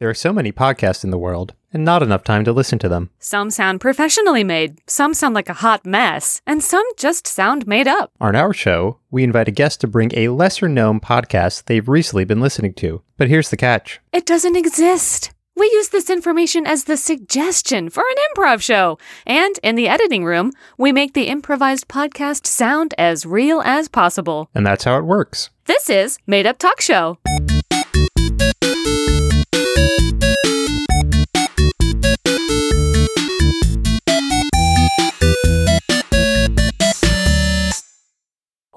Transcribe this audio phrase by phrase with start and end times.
[0.00, 2.88] There are so many podcasts in the world, and not enough time to listen to
[2.88, 3.10] them.
[3.18, 7.86] Some sound professionally made, some sound like a hot mess, and some just sound made
[7.86, 8.10] up.
[8.18, 12.24] On our show, we invite a guest to bring a lesser known podcast they've recently
[12.24, 13.02] been listening to.
[13.18, 15.32] But here's the catch It doesn't exist.
[15.54, 18.96] We use this information as the suggestion for an improv show.
[19.26, 24.48] And in the editing room, we make the improvised podcast sound as real as possible.
[24.54, 25.50] and that's how it works.
[25.66, 27.18] This is Made Up Talk Show.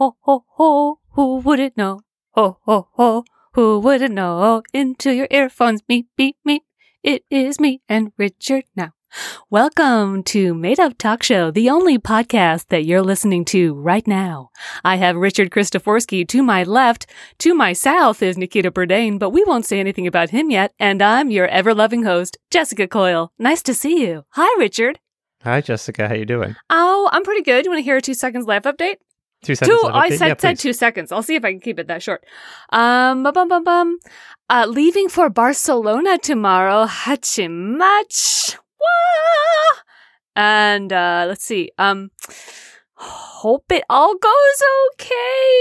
[0.04, 2.02] Ho ho ho, who wouldn't know?
[2.32, 4.62] Ho ho ho, who wouldn't know?
[4.74, 6.60] Into your earphones, meep beep meep.
[7.04, 8.90] It is me and Richard now.
[9.50, 14.50] Welcome to Made Up Talk Show, the only podcast that you're listening to right now.
[14.84, 17.06] I have Richard Christoforsky to my left.
[17.40, 20.74] To my south is Nikita Burdane, but we won't say anything about him yet.
[20.82, 23.32] And I'm your ever-loving host, Jessica Coyle.
[23.40, 24.26] Nice to see you.
[24.32, 25.00] Hi, Richard.
[25.44, 26.10] Hi, Jessica.
[26.10, 26.58] How you doing?
[26.70, 27.64] Oh, I'm pretty good.
[27.64, 28.96] You want to hear a two seconds life update?
[29.44, 29.82] Two seconds.
[29.82, 29.88] Two.
[29.88, 31.12] I said yeah, said two seconds.
[31.12, 32.26] I'll see if I can keep it that short.
[32.72, 34.00] Um, bum bum bum bum.
[34.50, 36.86] Uh, leaving for Barcelona tomorrow.
[36.86, 38.58] Hachimach.
[38.80, 39.82] Wah!
[40.36, 41.72] And uh, let's see.
[41.78, 42.12] Um,
[42.96, 44.64] hope it all goes
[44.94, 45.52] okay.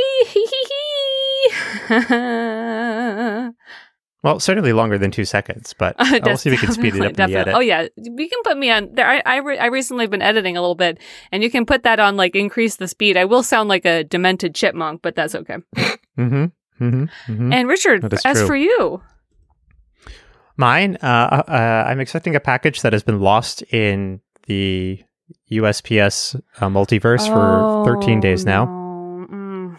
[4.22, 7.14] Well, certainly longer than two seconds, but I'll see if we can speed it up
[7.14, 7.36] Definitely.
[7.40, 7.54] edit.
[7.56, 9.08] Oh yeah, we can put me on there.
[9.08, 10.98] I I, re- I recently have been editing a little bit,
[11.32, 13.16] and you can put that on like increase the speed.
[13.16, 15.56] I will sound like a demented chipmunk, but that's okay.
[16.18, 16.84] Mm-hmm.
[16.84, 17.32] Mm-hmm.
[17.32, 17.52] mm-hmm.
[17.54, 18.46] And Richard, as true.
[18.46, 19.00] for you,
[20.56, 25.02] Mine, uh, uh, I'm expecting a package that has been lost in the
[25.50, 28.64] USPS uh, multiverse for 13 days now.
[28.64, 29.76] Oh, no.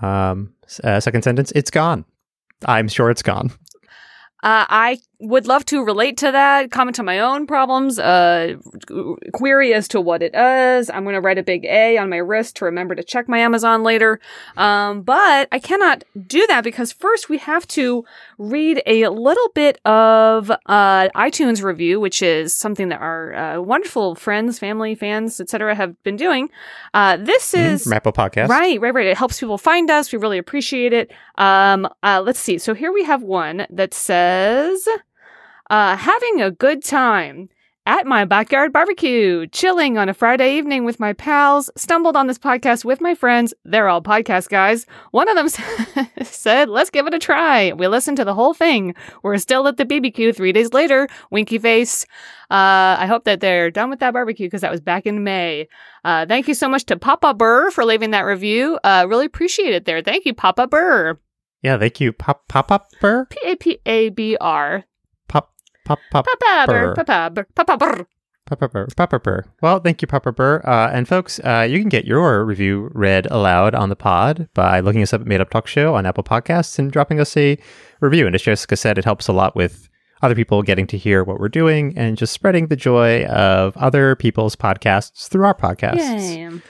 [0.00, 0.04] Mm.
[0.04, 2.04] Um, uh, second sentence, it's gone.
[2.66, 3.52] I'm sure it's gone.
[4.42, 8.54] Uh, I would love to relate to that, comment on my own problems, uh,
[9.32, 10.90] query as to what it is.
[10.90, 13.38] I'm going to write a big A on my wrist to remember to check my
[13.38, 14.18] Amazon later.
[14.56, 18.04] Um, but I cannot do that because first we have to
[18.36, 24.16] read a little bit of uh, iTunes review, which is something that our uh, wonderful
[24.16, 26.50] friends, family, fans, etc., have been doing.
[26.94, 28.48] Uh, this Mhm, is From Apple Podcast.
[28.48, 29.06] Right, right, right.
[29.06, 30.12] It helps people find us.
[30.12, 31.12] We really appreciate it.
[31.38, 32.58] Um, uh, let's see.
[32.58, 34.31] So here we have one that says,
[35.70, 37.48] uh, having a good time
[37.84, 42.38] at my backyard barbecue, chilling on a Friday evening with my pals, stumbled on this
[42.38, 43.52] podcast with my friends.
[43.64, 44.86] They're all podcast guys.
[45.10, 47.72] One of them said, let's give it a try.
[47.72, 48.94] We listened to the whole thing.
[49.24, 51.08] We're still at the BBQ three days later.
[51.32, 52.06] Winky face.
[52.50, 55.66] Uh, I hope that they're done with that barbecue because that was back in May.
[56.04, 58.78] Uh, thank you so much to Papa Burr for leaving that review.
[58.84, 60.02] Uh, really appreciate it there.
[60.02, 61.18] Thank you, Papa Burr.
[61.62, 62.12] Yeah, thank you.
[62.12, 63.26] Pop, pop, burr?
[63.26, 64.84] P A P A B R.
[65.28, 65.52] Pop,
[65.84, 66.94] pop, pop, Papa Burr.
[66.94, 67.04] Burr.
[67.04, 67.44] Papa Burr.
[67.54, 68.06] Papa Burr.
[68.68, 69.44] Burr, Papa Burr.
[69.62, 70.60] Well, thank you, Papa Burr.
[70.64, 74.80] Uh, and folks, uh, you can get your review read aloud on the pod by
[74.80, 77.56] looking us up at Made Up Talk Show on Apple Podcasts and dropping us a
[78.00, 78.26] review.
[78.26, 79.88] And as Jessica said, it helps a lot with
[80.22, 84.16] other people getting to hear what we're doing and just spreading the joy of other
[84.16, 86.36] people's podcasts through our podcasts.
[86.36, 86.60] Yay.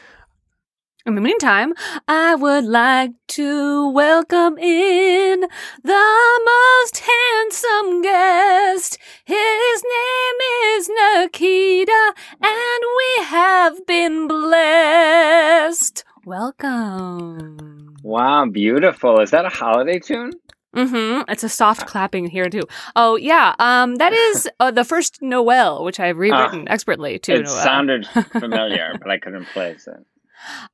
[1.04, 1.74] In the meantime,
[2.06, 5.40] I would like to welcome in
[5.82, 8.98] the most handsome guest.
[9.24, 16.04] His name is Nikita, and we have been blessed.
[16.24, 17.96] Welcome.
[18.04, 19.18] Wow, beautiful.
[19.20, 20.34] Is that a holiday tune?
[20.76, 21.30] Mm-hmm.
[21.30, 22.62] It's a soft clapping here too.
[22.94, 23.56] Oh yeah.
[23.58, 27.54] Um, that is uh, the first Noel, which I've rewritten expertly to it Noel.
[27.62, 29.98] sounded familiar, but I couldn't place it.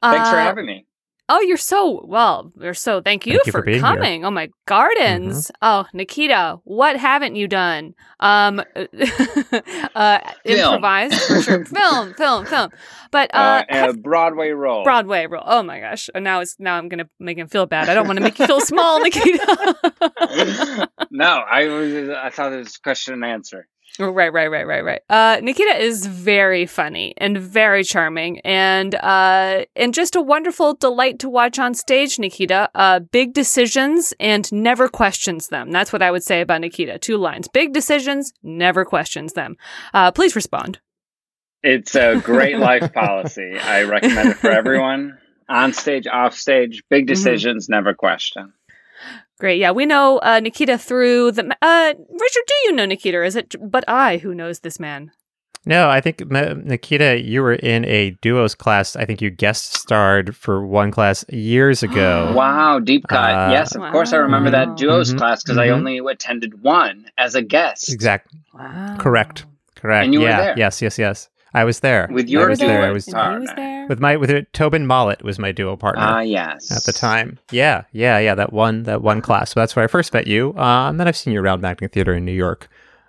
[0.03, 0.84] Thanks for Uh, having me.
[1.31, 2.51] Oh, you're so well.
[2.59, 3.03] You're so.
[3.03, 3.84] Thank you, Thank you for, for being here.
[3.87, 3.97] Mm-hmm.
[3.97, 4.25] coming.
[4.25, 5.51] Oh my gardens.
[5.61, 7.93] Oh, Nikita, what haven't you done?
[8.19, 8.62] Um,
[9.95, 11.65] uh, improvised for sure.
[11.67, 12.71] film, film, film.
[13.11, 14.84] But uh, Uh, a Broadway role.
[14.84, 15.43] Broadway role.
[15.45, 16.09] Oh my gosh.
[16.15, 17.91] And Now it's now I'm gonna make him feel bad.
[17.91, 20.89] I don't want to make you feel small, Nikita.
[21.11, 22.09] no, I was.
[22.09, 23.67] I thought it was question and answer.
[24.18, 25.00] Right, right, right, right, right.
[25.10, 31.18] Uh, Nikita is very funny and very charming, and uh, and just a wonderful delight
[31.21, 32.16] to watch on stage.
[32.18, 35.72] Nikita, uh, big decisions and never questions them.
[35.72, 37.00] That's what I would say about Nikita.
[37.00, 39.56] Two lines: big decisions, never questions them.
[39.92, 40.78] Uh, please respond.
[41.65, 43.59] It's a great life policy.
[43.59, 45.18] I recommend it for everyone.
[45.48, 47.15] On stage, off stage, big Mm-hmm.
[47.15, 48.53] decisions, never question.
[49.39, 49.59] Great.
[49.60, 51.45] Yeah, we know uh, Nikita through the.
[51.62, 53.22] Uh, Richard, do you know Nikita?
[53.24, 55.12] Is it but I who knows this man?
[55.66, 58.97] No, I think M- Nikita, you were in a duos class.
[58.97, 62.33] I think you guest starred for one class years ago.
[62.36, 63.34] Wow, deep cut.
[63.34, 64.65] Uh, yes, of course I remember Wow.
[64.65, 65.72] that duos Mhm, class because I mhm.
[65.74, 67.92] only attended one as a guest.
[67.92, 68.33] Exact.
[68.54, 68.97] Wow.
[68.98, 69.44] Correct.
[69.77, 70.04] Correct.
[70.04, 70.41] And you were yeah.
[70.41, 70.54] there.
[70.56, 70.80] Yes.
[70.80, 70.98] Yes.
[70.98, 71.28] Yes.
[71.54, 72.09] I was there.
[72.12, 72.83] With I your was duo there.
[72.84, 73.86] I was And he was there.
[73.89, 76.03] with my with it, Tobin Mollett was my duo partner.
[76.04, 76.71] Ah, yes.
[76.71, 77.39] at the time.
[77.50, 78.34] Yeah, yeah, yeah.
[78.34, 79.53] That one, that one class.
[79.53, 80.54] So that's where I first met you.
[80.56, 82.68] Uh, and then I've seen you around Magnet Theater in New York,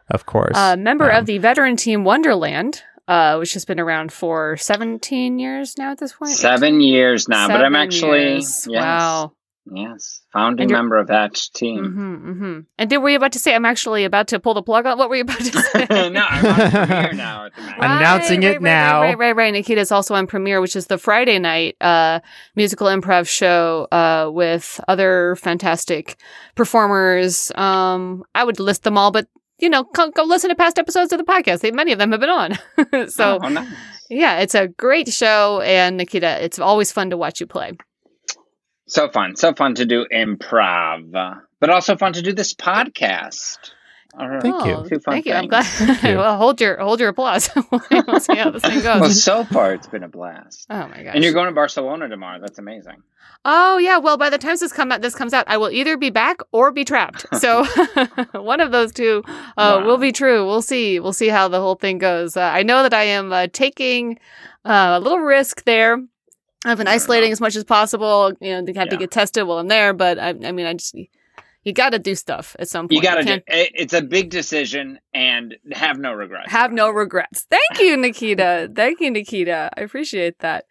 [0.09, 0.55] of course.
[0.55, 5.39] Uh, member Um, of the veteran team Wonderland, uh, which has been around for 17
[5.39, 6.31] years now at this point.
[6.31, 8.65] Seven years now, but I'm actually years.
[8.69, 9.33] yes, Wow.
[9.73, 11.83] Yes, founding member of that team.
[11.83, 12.59] Mm-hmm, mm-hmm.
[12.77, 13.55] And did were you about to say?
[13.55, 14.97] I'm actually about to pull the plug on.
[14.97, 16.09] What were you about to say?
[16.09, 17.75] no, I'm on premiere now at the Mag.
[17.79, 19.01] I'm announcing it right, now.
[19.01, 19.53] Right, right, right, right.
[19.53, 22.19] Nikita's also on Premiere, which is the Friday night uh,
[22.55, 26.19] musical improv show uh, with other fantastic
[26.55, 27.51] performers.
[27.55, 29.27] Um, I would list them all, but
[29.59, 31.61] you know, go, go listen to past episodes of the podcast.
[31.61, 32.57] They, many of them have been on.
[33.09, 33.67] so oh, nice.
[34.09, 37.73] yeah, it's a great show, and Nikita, it's always fun to watch you play.
[38.89, 43.57] So fun, so fun to do improv, but also fun to do this podcast.
[44.17, 44.41] All right.
[44.41, 44.71] Thank you.
[44.73, 45.33] Oh, Two fun Thank you.
[45.33, 45.63] I'm glad.
[45.65, 46.03] things.
[46.03, 46.17] you.
[46.17, 47.49] well, hold your hold your applause.
[47.71, 49.01] we'll see how this thing goes.
[49.01, 50.65] Well, so far it's been a blast.
[50.71, 51.13] oh my gosh.
[51.13, 52.39] And you're going to Barcelona tomorrow.
[52.41, 53.03] That's amazing.
[53.45, 55.95] Oh yeah, well by the time this come out, this comes out, I will either
[55.95, 57.25] be back or be trapped.
[57.39, 57.63] So
[58.33, 59.85] one of those two uh, Wow.
[59.85, 60.43] will be true.
[60.45, 60.99] We'll see.
[60.99, 62.35] We'll see how the whole thing goes.
[62.35, 64.17] Uh, I know that I am uh, taking
[64.65, 66.03] uh, a little risk there.
[66.65, 68.33] I've been isolating as much as possible.
[68.41, 69.93] You know, they have to get tested while I'm there.
[69.93, 70.95] But I, I mean, I just
[71.63, 72.93] you got to do stuff at some point.
[72.93, 73.41] You got to do.
[73.47, 76.51] It's a big decision, and have no regrets.
[76.51, 77.45] have no regrets.
[77.49, 78.71] Thank you, Nikita.
[78.75, 79.69] Thank you, Nikita.
[79.77, 80.65] I appreciate that.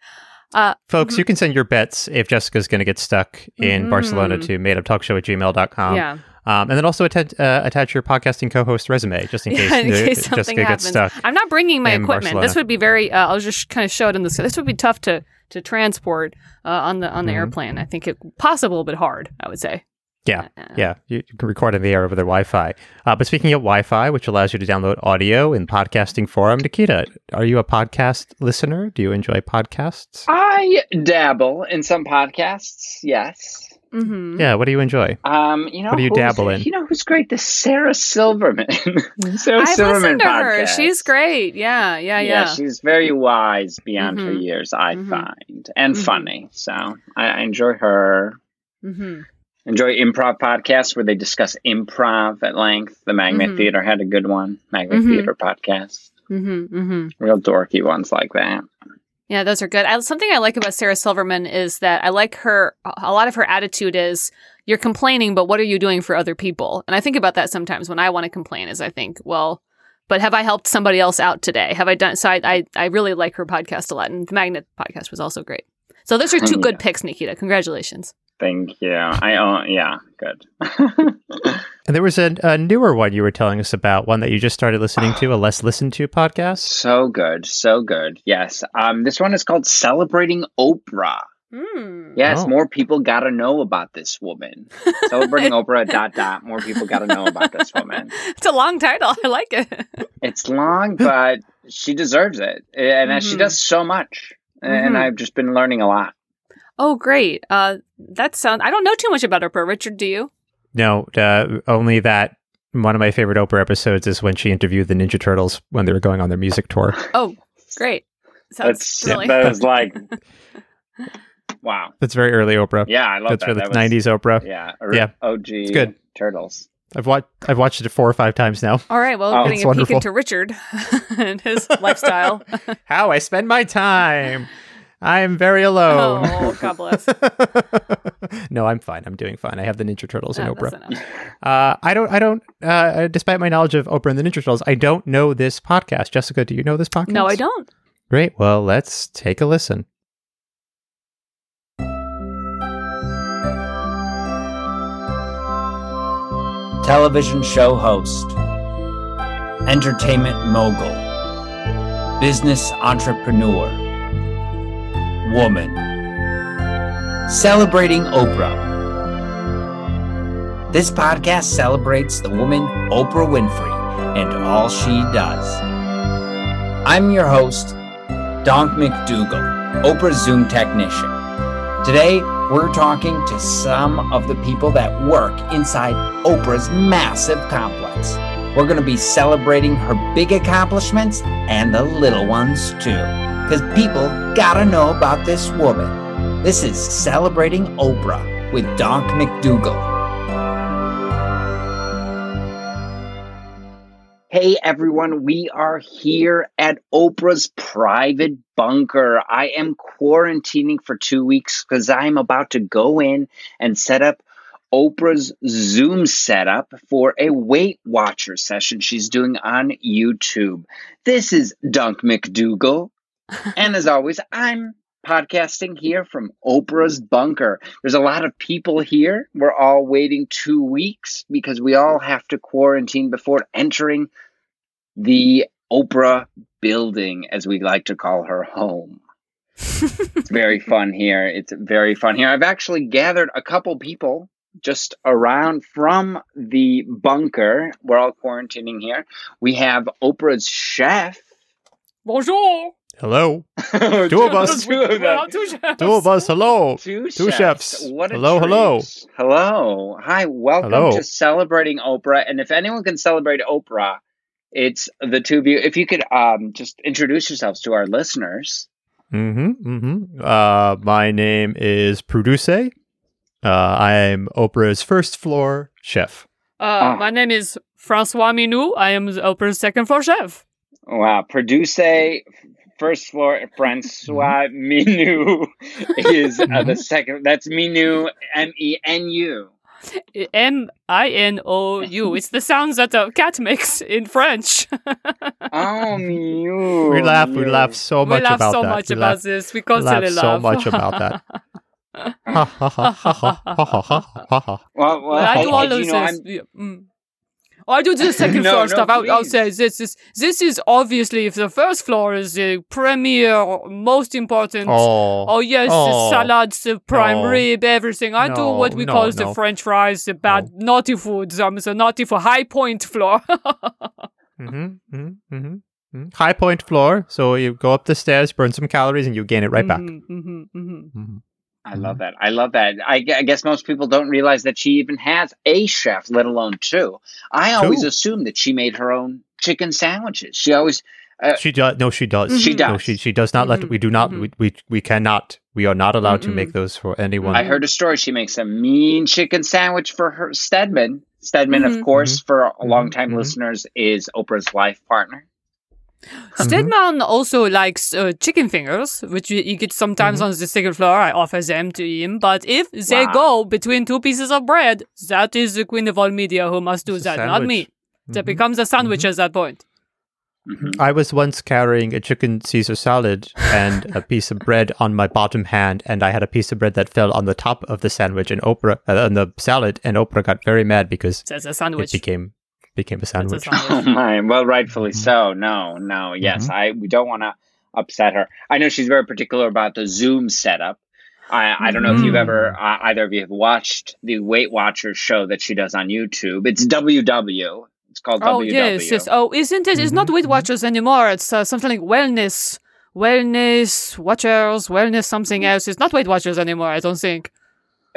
[0.53, 1.17] Uh, Folks, Mhm.
[1.19, 3.89] you can send your bets if Jessica's going to get stuck in Mhm.
[3.91, 5.95] Barcelona to madeuptalkshow at gmail.com.
[5.95, 6.17] yeah.
[6.47, 9.69] Um, and then also attach, uh, attach your podcasting co host resume just in case,
[9.69, 10.87] Yeah, in case something Jessica gets happens.
[11.13, 11.13] stuck.
[11.23, 12.23] I'm not bringing my equipment.
[12.23, 12.47] Barcelona.
[12.47, 13.11] This would be very.
[13.11, 14.37] Uh, I'll just kind of show it in this.
[14.37, 16.35] This would be tough to to transport
[16.65, 17.35] uh, on the on the Mhm.
[17.35, 17.77] airplane.
[17.77, 19.29] I think it possible but hard.
[19.39, 19.83] I would say.
[20.25, 20.49] Yeah.
[20.57, 22.73] Uh, Yeah, you, you can record in the air over their Wi Fi.
[23.05, 26.59] Uh, but speaking of Wi Fi, which allows you to download audio in podcasting forum,
[26.59, 28.89] Nikita, are you a podcast listener?
[28.91, 30.25] Do you enjoy podcasts?
[30.27, 32.97] I dabble in some podcasts.
[33.01, 33.68] Yes.
[33.93, 34.39] Mhm.
[34.39, 35.17] Yeah, what do you enjoy?
[35.23, 36.61] Um, you know, What do you dabble in?
[36.61, 37.29] You know who's great?
[37.29, 38.67] The Sarah Silverman.
[39.37, 40.67] Sarah I've Silverman listened to her.
[40.67, 41.55] She's great.
[41.55, 42.45] Yeah, yeah, Yeah, yeah.
[42.45, 44.41] she's very wise beyond her Mhm.
[44.43, 45.09] years, I Mhm.
[45.09, 46.03] find, and Mhm.
[46.05, 46.47] funny.
[46.51, 46.71] So
[47.17, 48.33] I, I enjoy her.
[48.81, 49.21] hmm
[49.65, 52.97] Enjoy improv podcasts where they discuss improv at length.
[53.05, 53.57] The Magnet Mhm.
[53.57, 54.57] Theater had a good one.
[54.71, 55.03] Magnet.
[55.03, 56.09] Theater podcast.
[56.29, 58.63] Real dorky ones like that.
[59.29, 59.85] Yeah, those are good.
[59.85, 62.75] I, something I like about Sarah Silverman is that I like her.
[62.97, 64.31] A lot of her attitude is
[64.65, 66.83] you're complaining, but what are you doing for other people?
[66.87, 68.67] And I think about that sometimes when I want to complain.
[68.67, 69.61] Is I think, well,
[70.07, 71.73] but have I helped somebody else out today?
[71.75, 72.15] Have I done?
[72.15, 75.19] So I, I, I really like her podcast a lot, and the Magnet podcast was
[75.19, 75.65] also great.
[76.05, 76.61] So those are two Yeah.
[76.61, 77.35] good picks, Nikita.
[77.35, 78.15] Congratulations.
[78.39, 78.93] Thank you.
[78.95, 80.45] I oh yeah, good.
[81.89, 84.37] And there was a, a newer one you were telling us about, one that you
[84.37, 86.59] just started listening to, a less listened to podcast.
[86.59, 88.21] so good, so good.
[88.25, 88.63] Yes.
[88.79, 91.21] Um, this one is called Celebrating Oprah.
[91.51, 92.13] Mm.
[92.15, 92.47] Yes, Oh.
[92.47, 94.67] more people got to know about this woman.
[95.07, 95.87] Celebrating Oprah.
[95.89, 96.43] Dot dot.
[96.43, 98.11] More people got to know about this woman.
[98.37, 99.11] It's a long title.
[99.23, 99.87] I like it.
[100.21, 101.39] It's long, but
[101.69, 104.33] she deserves it, and uh she does so much.
[104.61, 104.99] And Mhm.
[104.99, 106.13] I've just been learning a lot.
[106.77, 107.45] oh, great.
[107.49, 108.61] Uh, that sounds.
[108.63, 109.65] I don't know too much about Oprah.
[109.67, 110.31] Richard, do you?
[110.73, 112.35] No, uh, only that
[112.73, 115.93] one of my favorite Oprah episodes is when she interviewed the Ninja Turtles when they
[115.93, 116.93] were going on their music tour.
[117.13, 117.35] Oh,
[117.77, 118.05] great.
[118.51, 119.27] Sounds That's really.
[119.27, 119.95] that was like,
[121.61, 121.93] wow.
[121.99, 122.85] That's very early Oprah.
[122.87, 123.47] Yeah, I love That's that.
[123.49, 124.45] for the That was- 90s Oprah.
[124.45, 125.11] Yeah, or Yeah.
[125.21, 125.45] OG.
[125.73, 125.95] good.
[126.15, 126.67] Turtles.
[126.95, 128.79] I've watched I've watched it four or five times now.
[128.89, 129.17] All right.
[129.17, 129.87] Well, Oh, getting it's a wonderful.
[129.87, 130.55] peek into Richard
[131.17, 132.41] and his lifestyle.
[132.85, 134.47] How I spend my time.
[135.01, 136.25] I am very alone.
[136.25, 137.07] oh, God bless.
[138.49, 139.03] no, I'm fine.
[139.05, 139.57] I'm doing fine.
[139.57, 141.01] I have the Ninja Turtles and Oh, Oprah.
[141.41, 142.11] Uh, I don't.
[142.11, 142.43] I don't.
[142.61, 146.11] Uh, despite my knowledge of Oprah and the Ninja Turtles, I don't know this podcast.
[146.11, 147.09] Jessica, do you know this podcast?
[147.13, 147.69] No, I don't.
[148.09, 148.37] Great.
[148.37, 149.85] Well, let's take a listen.
[156.83, 158.25] television show host,
[159.67, 160.89] entertainment mogul,
[162.19, 163.67] business entrepreneur,
[165.31, 165.69] woman.
[167.29, 168.67] Celebrating Oprah.
[170.73, 175.47] This podcast celebrates the woman Oprah Winfrey and all she does.
[176.85, 177.75] I'm your host,
[178.43, 181.09] Donk McDougall, Oprah's Zoom technician.
[181.85, 182.21] Today,
[182.51, 185.93] we're talking to some of the people that work inside
[186.25, 188.15] Oprah's massive complex.
[188.55, 192.97] We're going to be celebrating her big accomplishments and the little ones too.
[193.49, 196.43] Because people gotta know about this woman.
[196.43, 199.87] This is Celebrating Oprah with Donk McDougal.
[204.29, 209.21] Hey everyone, we are here at Oprah's private bunker.
[209.27, 213.27] I am quarantining for two weeks because I'm about to go in
[213.59, 214.21] and set up
[214.73, 220.65] Oprah's Zoom setup for a Weight Watcher session she's doing on YouTube.
[221.05, 222.91] This is Dunk McDougal.
[223.57, 227.59] and as always, I'm podcasting here from Oprah's bunker.
[227.81, 229.29] There's a lot of people here.
[229.33, 234.09] We're all waiting two weeks because we all have to quarantine before entering
[234.95, 236.25] the Oprah
[236.61, 238.99] building, as we like to call her home.
[239.55, 241.27] it's very fun here.
[241.27, 242.29] It's very fun here.
[242.29, 244.29] I've actually gathered a couple people
[244.61, 247.71] just around from the bunker.
[247.83, 249.05] We're all quarantining here.
[249.39, 251.19] We have Oprah's chef.
[252.05, 252.73] Bonjour.
[252.99, 253.45] Hello.
[253.71, 254.65] two of us.
[254.65, 255.29] Two of them.
[255.29, 255.77] Two chefs.
[255.77, 256.27] Two of us.
[256.27, 256.75] Hello.
[256.77, 257.87] Two, Two chefs.
[257.87, 258.81] What a Hello, hello.
[259.15, 259.97] Hello.
[260.03, 260.25] Hi.
[260.25, 260.91] Welcome Hello.
[260.91, 262.23] to Celebrating Oprah.
[262.27, 263.99] And if anyone can celebrate Oprah,
[264.51, 265.59] it's the two of you.
[265.59, 268.67] If you could um, just introduce yourselves to our listeners.
[269.13, 269.69] Mm-hmm.
[269.69, 270.21] Mm-hmm.
[270.21, 272.49] Uh, my name is Produce.
[273.43, 276.27] Uh, I'm Oprah's first floor chef.
[276.59, 276.95] Uh, Ah.
[276.97, 278.73] My name is Francois Minou.
[278.77, 280.45] I am Oprah's second floor chef.
[280.87, 281.23] Wow.
[281.29, 281.79] Produce
[282.77, 285.47] first floor Francois Minou
[285.97, 287.23] is uh, the second.
[287.23, 289.49] That's Minou, M E N U.
[290.33, 292.15] M I N O U.
[292.15, 294.67] It's the sounds that a cat makes in French.
[295.51, 296.93] Oh, Minou.
[296.93, 297.29] We laugh.
[297.29, 298.69] We laugh so much we laugh about so that.
[298.69, 299.53] much we about laugh, this.
[299.53, 301.23] We we constantly laugh so much about that.
[304.75, 306.21] well, well, I do all those things.
[306.25, 306.41] Yeah.
[306.57, 306.85] Mm.
[307.67, 308.89] Oh, I do the second floor no, stuff.
[308.89, 313.45] I, will say this is this is obviously if the first floor is the premier,
[313.67, 314.69] most important.
[314.69, 318.15] Oh, oh yes, oh, the salads, the prime rib, everything.
[318.15, 321.39] I do what we call the French fries, the bad naughty foods.
[321.39, 323.21] I'm the naughty for high point floor.
[324.39, 326.09] Mm-hmm, mm-hmm, mm-hmm, mm-hmm.
[326.13, 327.05] High point floor.
[327.09, 329.81] So you go up the stairs, burn some calories, and you gain it right back.
[329.81, 331.17] Mm-hmm, mm-hmm,
[331.65, 332.13] I love that.
[332.19, 332.75] I love that.
[332.85, 336.53] I, I guess most people don't realize that she even has a chef, let alone
[336.59, 336.99] two.
[337.31, 337.87] I always Two.
[337.87, 340.35] assumed that she made her own chicken sandwiches.
[340.35, 340.81] She always,
[341.21, 341.77] uh, She does.
[341.77, 342.41] No, she does.
[342.41, 342.81] She No, does.
[342.81, 343.59] she she does not let.
[343.59, 344.11] Mhm, We do not.
[344.11, 344.21] mhm.
[344.21, 345.37] We, we we cannot.
[345.53, 347.35] We are not allowed to make those for anyone.
[347.35, 347.97] I heard a story.
[347.97, 351.03] She makes a mean chicken sandwich for her Stedman.
[351.19, 355.25] Stedman, of course, for a longtime listeners, is Oprah's life partner.
[356.37, 360.95] Stedman also likes uh, chicken fingers, which he he gets sometimes on the second floor.
[360.95, 362.19] I offer them to him.
[362.19, 363.13] But if they Wow.
[363.13, 366.85] go between two pieces of bread, that is the queen of all media who must
[366.85, 367.55] do It's that, not me.
[367.63, 367.69] sandwich.
[368.09, 369.65] That becomes a sandwich at that point.
[370.49, 370.79] Mhm.
[370.79, 375.05] I was once carrying a chicken Caesar salad and a piece of bread on my
[375.07, 377.81] bottom hand, and I had a piece of bread that fell on the top of
[377.81, 381.45] the sandwich and Oprah uh, on the salad, and Oprah got very mad because That's
[381.45, 382.33] a it became
[382.79, 383.47] became a That's a sandwich.
[383.69, 384.21] Oh my!
[384.21, 384.95] Well, rightfully Mhm.
[385.07, 385.33] so.
[385.33, 386.13] No, no.
[386.13, 386.53] Yes, Mhm.
[386.53, 386.71] I.
[386.71, 387.33] We don't want to
[387.73, 388.25] upset her.
[388.49, 390.79] I know she's very particular about the Zoom setup.
[391.31, 394.51] I, I don't know if you've ever uh, either of you have watched the Weight
[394.51, 396.47] Watchers show that she does on YouTube.
[396.47, 397.65] It's WW.
[397.91, 398.51] It's called Oh WW.
[398.51, 399.07] yes, yes.
[399.11, 399.77] Oh, isn't it?
[399.77, 400.29] It's not Mhm, Weight mhm.
[400.35, 401.05] Watchers anymore.
[401.11, 402.57] It's uh, something like wellness,
[402.95, 405.67] wellness watchers, wellness something else.
[405.67, 406.69] It's not Weight Watchers anymore.
[406.69, 407.31] I don't think.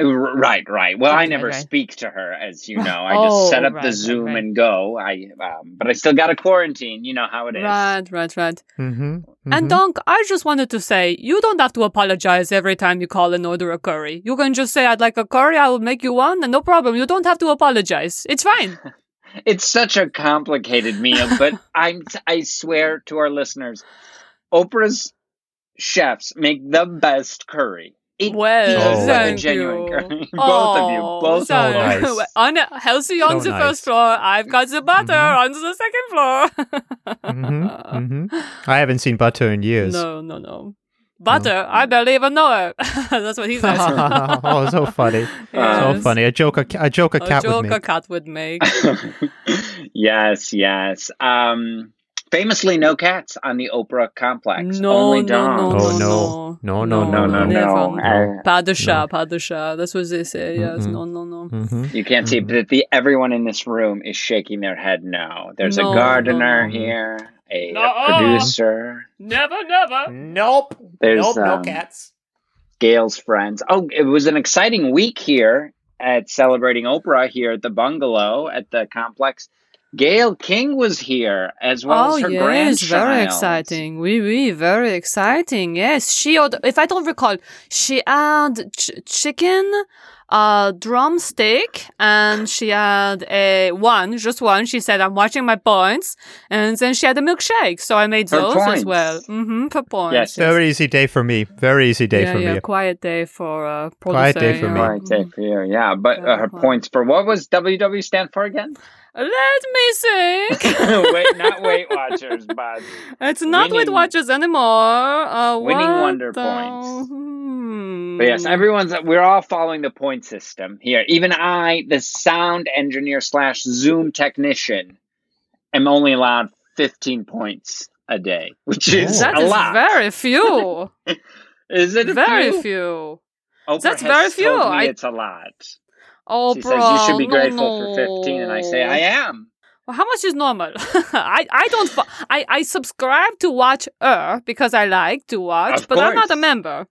[0.01, 0.99] Uh, r- Right, right.
[0.99, 1.63] Well, I never right, right.
[1.63, 3.01] speak to her, as you know.
[3.11, 4.37] I Oh, just set up right, the Zoom right.
[4.39, 4.99] and go.
[4.99, 7.05] I, um, but I still got a quarantine.
[7.05, 7.63] You know how it is.
[7.63, 8.63] Right, right, right.
[8.79, 13.01] Mm-hmm, And Donk, I just wanted to say, you don't have to apologize every time
[13.01, 14.23] you call and order a curry.
[14.25, 16.63] You can just say, I'd like a curry, I will make you one, and no
[16.63, 16.97] problem.
[16.97, 18.27] You don't have to apologize.
[18.29, 18.79] It's fine.
[19.47, 23.83] It's such a complicated meal, but I'm I swear to our listeners,
[24.53, 25.15] Oprah's
[25.79, 27.95] chefs make the best curry.
[28.23, 29.33] It Well, is Oh.
[29.33, 29.89] a genuine you.
[29.91, 30.29] curry.
[30.33, 31.81] both of you, Oh, both so of you.
[32.17, 32.27] nice.
[32.37, 33.63] on healthy on So the nice.
[33.63, 34.17] first floor.
[34.21, 35.39] I've got the butter Mhm.
[35.43, 36.41] on the second floor.
[37.25, 37.67] hmm
[38.29, 38.37] hmm
[38.67, 39.93] I haven't seen butter in years.
[39.95, 40.75] No, no, no.
[41.21, 42.75] Butter, I barely even know her.
[43.11, 43.79] That's what he says.
[43.81, 46.25] oh, so funny, so funny.
[46.25, 47.83] A joke, a, ca- a joke, a A cat joke would a make.
[47.85, 48.61] cat would make.
[49.95, 51.11] yes, yes.
[51.21, 51.93] Um,
[52.33, 54.81] famously, no cats on the Oprah complex.
[54.81, 56.03] No, Only no, dogs.
[56.03, 56.85] Oh, no, no.
[56.85, 57.67] No, no, no, no, never.
[57.67, 58.39] no.
[58.39, 59.77] Uh, Pas de chat, pas de chat.
[59.79, 60.59] That's what they say.
[60.59, 60.93] Yes, Mm-mm.
[60.93, 61.49] no, no, no.
[61.49, 62.49] hmm You can't see, Mhm.
[62.49, 65.53] but the everyone in this room is shaking their head no.
[65.57, 66.73] There's No, a gardener no, no.
[66.73, 67.19] here,
[67.51, 67.93] a, a No.
[68.07, 69.07] producer.
[69.19, 70.11] Never, never.
[70.13, 70.75] Nope.
[71.01, 71.37] There's nope.
[71.37, 72.13] no um, cats.
[72.81, 73.63] Gayle's friends.
[73.69, 78.71] Oh, it was an exciting week here at celebrating Oprah here at the bungalow at
[78.71, 79.49] the complex.
[79.95, 82.91] Gayle King was here as well oh as her yes, grandchild.
[83.09, 83.99] very exciting.
[83.99, 85.77] Oui, oui, very exciting.
[85.77, 86.39] Yes, she.
[86.39, 87.37] Ordered, if I don't recall,
[87.71, 89.71] she had ch- chicken,
[90.31, 94.65] uh, drumstick, and she had a one, just one.
[94.65, 96.17] She said, "I'm watching my points,"
[96.49, 97.79] and then she had a milkshake.
[97.79, 99.21] So I made Her those as well.
[99.21, 100.15] Mm-hmm, for points.
[100.15, 100.37] Yes.
[100.37, 101.45] Very easy day for me.
[101.45, 102.61] Very easy day yeah, for yeah, me.
[102.61, 104.73] quiet day for uh, Quiet day for yeah.
[104.73, 104.81] me.
[104.81, 105.95] Right, take for you, yeah.
[105.97, 108.75] But uh, her points for what was WW stand for again?
[109.15, 110.63] Let me think.
[111.13, 112.83] Wait, not Weight Watchers, but
[113.21, 114.61] it's not with Winning- watches anymore.
[114.63, 117.09] Uh, Winning what Wonder the- points.
[117.09, 118.19] Hmm.
[118.19, 121.05] But yes, everyone's we're all following the point system here.
[121.09, 124.99] Even I, the sound engineer slash Zoom technician,
[125.75, 129.73] am only allowed 15 points a day, which is That a is lot.
[129.75, 130.91] very few.
[131.71, 132.63] is it a very few?
[132.63, 133.21] few.
[133.69, 134.51] Oprah That's has very few.
[134.57, 135.53] Me I- it's a lot.
[136.27, 139.51] Oh, She says you should be grateful for 15, and I say I am.
[139.87, 140.73] Well, how much is normal?
[140.77, 141.91] I, I don't
[142.31, 146.31] I, I subscribe to watch her because I like to watch, Of but I'm not
[146.31, 146.87] a member.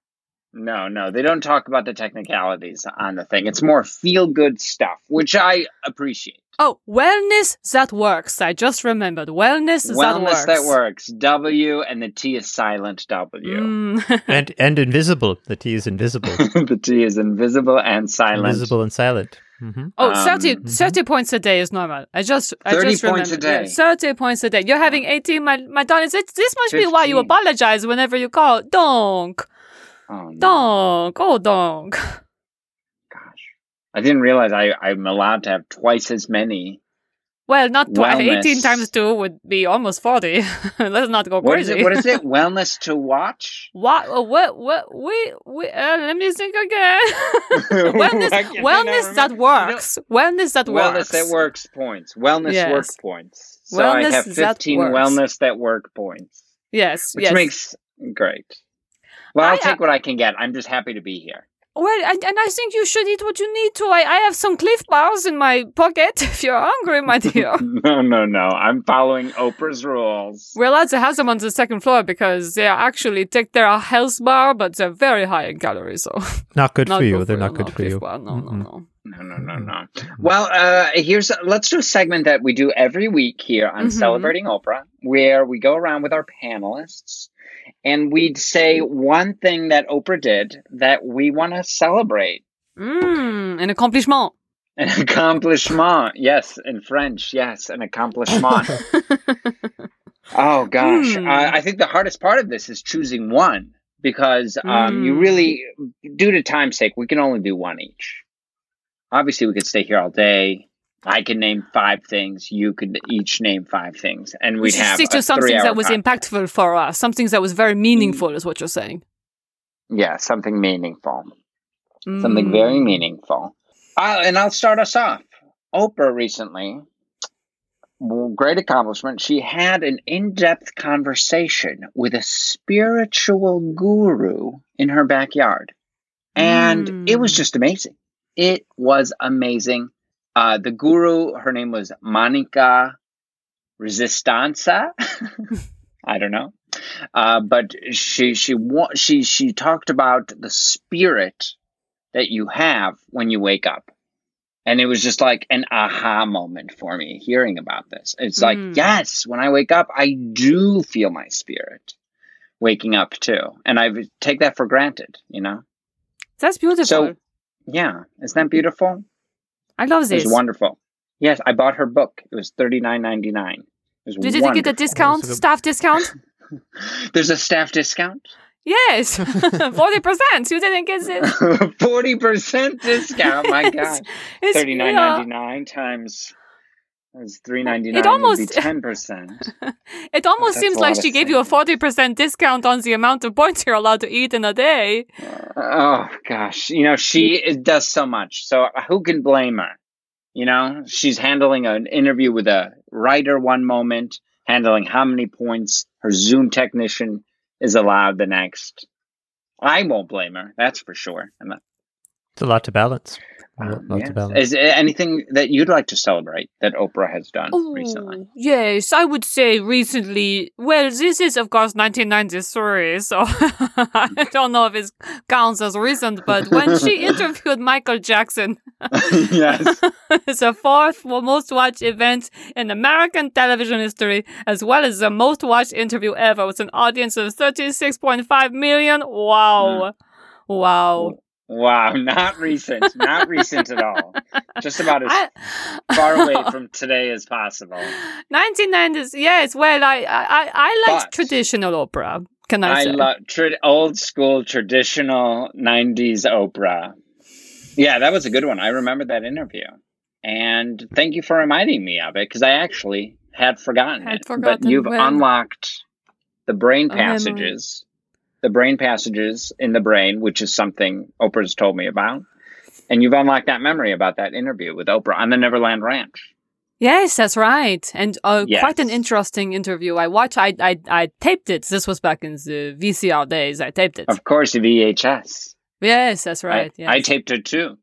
[0.54, 3.48] No, no, they don't talk about the technicalities on the thing.
[3.48, 6.41] It's more feel good stuff, which I appreciate.
[6.60, 8.42] Oh, wellness that works.
[8.42, 11.10] I just remembered wellness, Wellness that that works.
[11.10, 11.14] works.
[11.18, 13.60] W and the T is silent W.
[13.60, 14.22] Mm.
[14.28, 15.38] and and invisible.
[15.48, 16.30] The T is invisible.
[16.38, 18.46] the T is invisible and silent.
[18.46, 19.40] invisible and silent.
[19.60, 21.06] hmm Oh, Um, 30, mhm.
[21.06, 22.06] points a day is normal.
[22.14, 23.44] I just, I 30 just points a remembered.
[23.44, 24.08] Yeah, day.
[24.10, 24.64] 30 points a day.
[24.66, 26.10] You're having 18, my, my darling.
[26.12, 28.62] This, this must be why you apologize whenever you call.
[28.64, 29.46] Donk,
[30.10, 30.40] Oh, no.
[30.40, 31.98] donk, oh, donk.
[33.94, 36.80] I didn't realize I, I'm allowed to have twice as many.
[37.48, 38.18] Well, not twice.
[38.22, 40.42] 18 times 2 would be almost 40.
[40.80, 41.82] Let's not go What is crazy.
[41.82, 41.84] it?
[41.84, 42.22] What is it?
[42.24, 43.70] Wellness to watch?
[43.74, 47.02] What, uh, what, what, we, we, uh, let me think again.
[47.92, 50.00] wellness, Why can't I wellness that works.
[50.10, 51.10] Wellness that Wellness works.
[51.10, 52.14] Wellness that works points.
[52.16, 52.72] Wellness Yes.
[52.72, 53.60] work points.
[53.66, 54.96] So I have 15 works.
[54.98, 57.34] wellness that work points, Yes, which yes.
[57.34, 57.76] makes
[58.14, 58.46] great.
[59.36, 60.36] Well, I'll I, uh, take what I can get.
[60.40, 61.48] I'm just happy to be here.
[61.74, 63.86] Well, and, and I think you should eat what you need to.
[63.86, 67.56] I, I have some Clif Bars in my pocket if you're hungry, my dear.
[67.62, 68.50] no, no, no.
[68.50, 70.52] I'm following Oprah's rules.
[70.56, 73.78] We're allowed to have them on the second floor because they are actually take their
[73.80, 76.04] health bar, but they're very high in calories.
[76.04, 76.12] So
[76.56, 77.18] Not good not for you.
[77.20, 78.00] good They're for not good for you.
[78.00, 78.20] Bar.
[78.20, 78.64] No, no, Mm-mm.
[78.64, 78.88] no.
[79.04, 79.86] No, no, no, no.
[80.20, 83.92] Well, uh, here's let's do a segment that we do every week here on Mhm.
[83.94, 87.30] celebrating Oprah, where we go around with our panelists
[87.84, 92.44] and we'd say one thing that Oprah did that we want to celebrate.
[92.78, 94.34] Mm, an accomplishment.
[94.78, 98.68] An accomplishment, yes, in French, yes, an accomplishment.
[100.36, 105.04] oh gosh, uh, I think the hardest part of this is choosing one because um,
[105.04, 105.20] you Hmm.
[105.20, 105.64] really,
[106.16, 108.24] due to time's sake, we can only do one each.
[109.12, 110.68] Obviously, we could stay here all day.
[111.04, 112.52] I can name five things.
[112.52, 115.58] You could each name five things, and We we'd should have stick a to something
[115.58, 116.04] that was podcast.
[116.04, 119.04] impactful for us, something that was very meaningful, is what you're saying.
[119.90, 121.24] Yeah, something meaningful.
[122.04, 122.52] something Mm.
[122.52, 123.56] very meaningful.
[123.96, 125.22] Uh, and I'll start us off.
[125.74, 126.80] Oprah recently,
[128.00, 135.04] well, great accomplishment, she had an in depth conversation with a spiritual guru in her
[135.06, 135.74] backyard.
[136.36, 137.38] And it was Mm.
[137.38, 137.96] just amazing.
[138.36, 139.90] It was amazing.
[140.36, 142.98] Uh, the guru, her name was Monica
[143.82, 144.90] Resistanza.
[146.06, 146.54] I don't know.
[147.14, 148.56] Uh, but she she
[148.96, 151.48] she she talked about the spirit
[152.14, 153.92] that you have when you wake up.
[154.66, 158.16] And it was just like an aha moment for me hearing about this.
[158.20, 158.76] It's like, Mm.
[158.78, 161.94] yes, when I wake up, I do feel my spirit
[162.60, 163.40] waking up too.
[163.66, 163.90] And I
[164.20, 165.64] take that for granted, you know?
[166.40, 166.86] That's beautiful.
[166.86, 167.16] So,
[167.66, 169.04] yeah, isn't that beautiful?
[169.82, 170.24] I love It this.
[170.26, 170.78] was wonderful.
[171.20, 172.22] Yes, I bought her book.
[172.32, 173.64] It was thirty nine ninety nine.
[174.06, 175.22] It was Did you get a discount?
[175.24, 176.14] That's a good- Staff discount?
[177.14, 178.28] There's a staff discount.
[178.66, 179.18] yes,
[179.82, 180.52] forty percent.
[180.52, 181.80] You didn't get it.
[181.80, 183.50] Forty percent discount.
[183.50, 184.02] My God.
[184.42, 185.18] It's- Thirty nine yeah.
[185.18, 186.34] ninety nine times
[187.16, 188.00] is three ninety nine.
[188.00, 189.32] It almost- ten percent.
[190.14, 193.36] It almost seems like she gave you a forty percent discount on the amount of
[193.36, 195.06] points you're allowed to eat in a day.
[195.56, 198.46] oh gosh, you know she is- does so much.
[198.48, 199.78] So who can blame her?
[200.34, 205.86] You know, she's handling an interview with a writer one moment, handling how many points
[206.00, 207.24] her Zoom technician
[207.60, 208.88] is allowed the next.
[209.62, 210.54] I won't blame her.
[210.58, 211.30] That's for sure.
[211.42, 211.52] I'm
[212.34, 213.20] It's a lot to balance.
[213.90, 214.12] Yes.
[214.16, 214.36] of.
[214.36, 218.18] Is there anything that you'd like to celebrate that Oprah has done oh, recently?
[218.22, 220.54] Oh, yes, I would say recently.
[220.58, 224.92] Well, this is of course 1993, so I don't know if it
[225.30, 226.26] counts as recent.
[226.26, 228.58] But when she interviewed Michael Jackson,
[229.12, 229.82] yes.
[230.28, 235.44] it's the fourth most watched event in American television history, as well as the most
[235.44, 239.04] watched interview ever, with an audience of 36.5 million.
[239.06, 239.94] Wow,
[240.48, 240.54] hmm.
[240.54, 241.12] wow.
[241.54, 242.96] Wow, not recent.
[242.96, 244.14] Not recent at all.
[244.62, 247.82] Just about as I- far away from today as possible.
[248.34, 249.10] 1990s.
[249.14, 252.26] Yes, well, I I I liked But- traditional Oprah.
[252.48, 252.92] Can I, I say?
[252.94, 256.94] love tra- old school traditional 90s Oprah.
[257.78, 258.60] Yeah, that was a good one.
[258.60, 259.64] I remember that interview.
[260.24, 264.26] And thank you for reminding me of it because I actually had forgotten Had it.
[264.26, 265.84] forgotten, but you've well- unlocked
[266.48, 267.86] the brain passages,
[268.42, 272.24] the brain passages in the brain, which is something Oprah's told me about.
[272.90, 276.34] And you've unlocked that memory about that interview with Oprah on the Neverland Ranch.
[276.80, 279.98] Yes, that's right, and uh, quite an interesting interview.
[279.98, 280.36] I watched.
[280.40, 281.64] I, I I taped it.
[281.68, 283.62] This was back in the VCR days.
[283.62, 284.06] I taped it.
[284.10, 285.54] Of course, VHS.
[285.80, 286.72] Yes, that's right.
[286.72, 286.90] I, yes.
[286.90, 287.78] I taped it too.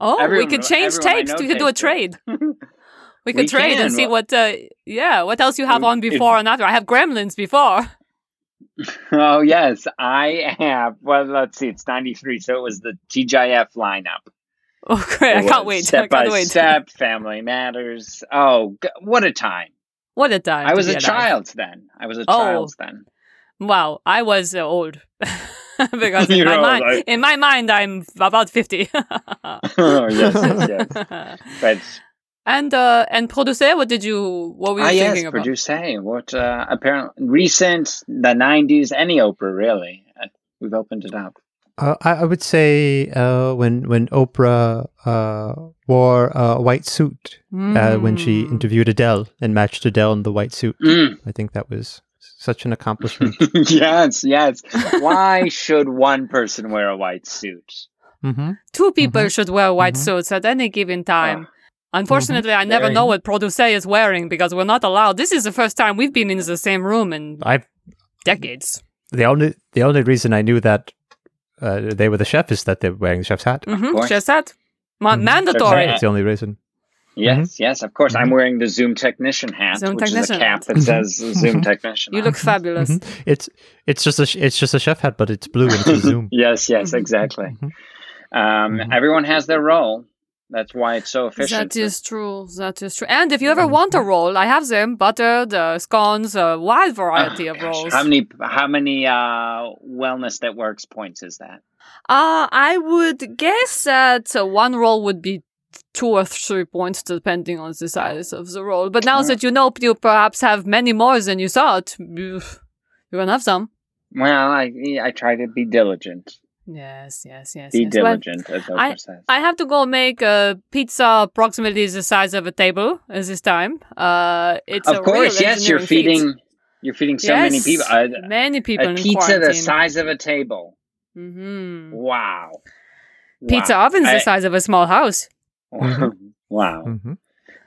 [0.00, 1.34] oh, everyone- we could change tapes.
[1.38, 2.16] We could do a trade.
[2.26, 4.32] We could We trade and see what.
[4.32, 4.52] Uh,
[4.86, 6.64] yeah, what else you have If- on before and after?
[6.64, 7.86] I have Gremlins before.
[9.12, 10.96] Oh yes, I have.
[11.00, 11.68] Well, let's see.
[11.68, 14.24] It's ninety three, so it was the TGIF lineup.
[14.86, 15.36] Oh, great!
[15.36, 15.78] I can't wait.
[15.78, 16.46] I Step by wait.
[16.48, 18.22] step, Family Matters.
[18.32, 19.68] Oh, what a time!
[20.14, 20.66] What a time!
[20.66, 21.88] I was a child then.
[21.98, 22.38] I was a Oh.
[22.38, 23.04] child then.
[23.60, 25.00] Wow, I was uh, old
[25.90, 28.88] because in my old, mind, I- in my mind, I'm about fifty.
[28.94, 31.38] oh yes, yes, yes.
[31.60, 31.78] But
[32.56, 34.18] and uh, and producer, what did you?
[34.56, 35.44] What were you ah, yes, thinking about?
[35.44, 35.68] produce.
[36.10, 39.94] What uh, apparently recent the nineties, any Oprah really.
[40.20, 40.28] Uh,
[40.60, 41.34] We've opened it up.
[41.78, 45.52] Uh, I, I would say uh, when when Oprah uh,
[45.86, 48.50] wore a white suit uh, when she Mm.
[48.54, 50.74] interviewed Adele and matched Adele in the white suit.
[50.82, 51.18] Mm.
[51.24, 53.36] I think that was such an accomplishment.
[53.70, 54.62] yes, yes.
[54.98, 57.70] Why should one person wear a white suit?
[58.22, 59.30] hmm Two people Mhm.
[59.34, 60.04] should wear white Mhm.
[60.06, 61.46] suits at any given time.
[61.46, 61.54] Oh.
[61.92, 65.16] Unfortunately, I never Very- know what producer is wearing because we're not allowed.
[65.16, 67.66] This is the first time we've been in the same room in I've,
[68.24, 68.82] decades.
[69.10, 70.92] the only the only reason I knew that
[71.62, 73.64] uh, they were the chef is that they're wearing the chef's hat.
[73.66, 73.92] Mm-hmm.
[73.92, 74.08] course.
[74.08, 74.52] Just that.
[75.00, 75.22] Ma- Mhm.
[75.22, 75.72] Mandatory.
[75.76, 75.86] Right.
[75.86, 76.56] That's the only reason.
[77.16, 78.14] Yes, yes, of course.
[78.14, 78.32] I'm Mhm.
[78.32, 80.74] wearing the Zoom technician hat, Zoom which technician is a cap hat.
[80.76, 82.14] that says Zoom technician.
[82.14, 82.40] You look it.
[82.40, 82.90] fabulous.
[82.90, 83.02] Mhm.
[83.26, 83.48] It's
[83.86, 86.28] it's just a sh- it's just a chef hat, but it's blue and it's zoom.
[86.30, 86.98] yes, yes, Mhm.
[86.98, 87.46] exactly.
[87.62, 87.70] Mhm.
[88.32, 88.80] Um.
[88.92, 90.04] Everyone has their role.
[90.50, 91.72] That's why it's so efficient.
[91.74, 92.48] That is true.
[92.56, 93.06] That is true.
[93.10, 96.94] And if you ever want a roll, I have them buttered, uh, scones, a wide
[96.94, 97.74] variety Oh, of gosh.
[97.74, 97.92] rolls.
[97.92, 101.60] How many how many uh, wellness that works points is that?
[102.08, 105.42] Uh, I would guess that uh, one roll would be
[105.92, 108.88] two or three points, depending on the size of the roll.
[108.88, 109.24] But now Oh.
[109.24, 112.40] that you know you perhaps have many more than you thought, you-
[113.10, 113.68] you're gonna have some.
[114.12, 116.38] Well, I I try to be diligent.
[116.70, 117.72] Yes, yes, yes.
[117.72, 117.94] Be yes.
[117.94, 119.24] Well, diligent, as Oprah says.
[119.26, 123.40] I have to go make a pizza approximately the size of a table at this
[123.40, 123.80] time.
[123.96, 125.66] Uh, it's of a course, real yes.
[125.66, 126.04] You're engineering feat.
[126.04, 126.34] feeding
[126.82, 127.86] you're feeding so many people.
[127.90, 130.76] A, many people a in pizza the size of a table.
[131.14, 132.50] hmm Wow.
[133.48, 133.86] Pizza Wow.
[133.86, 135.28] oven's I- the size of a small house.
[136.50, 136.82] wow.
[136.82, 137.12] hmm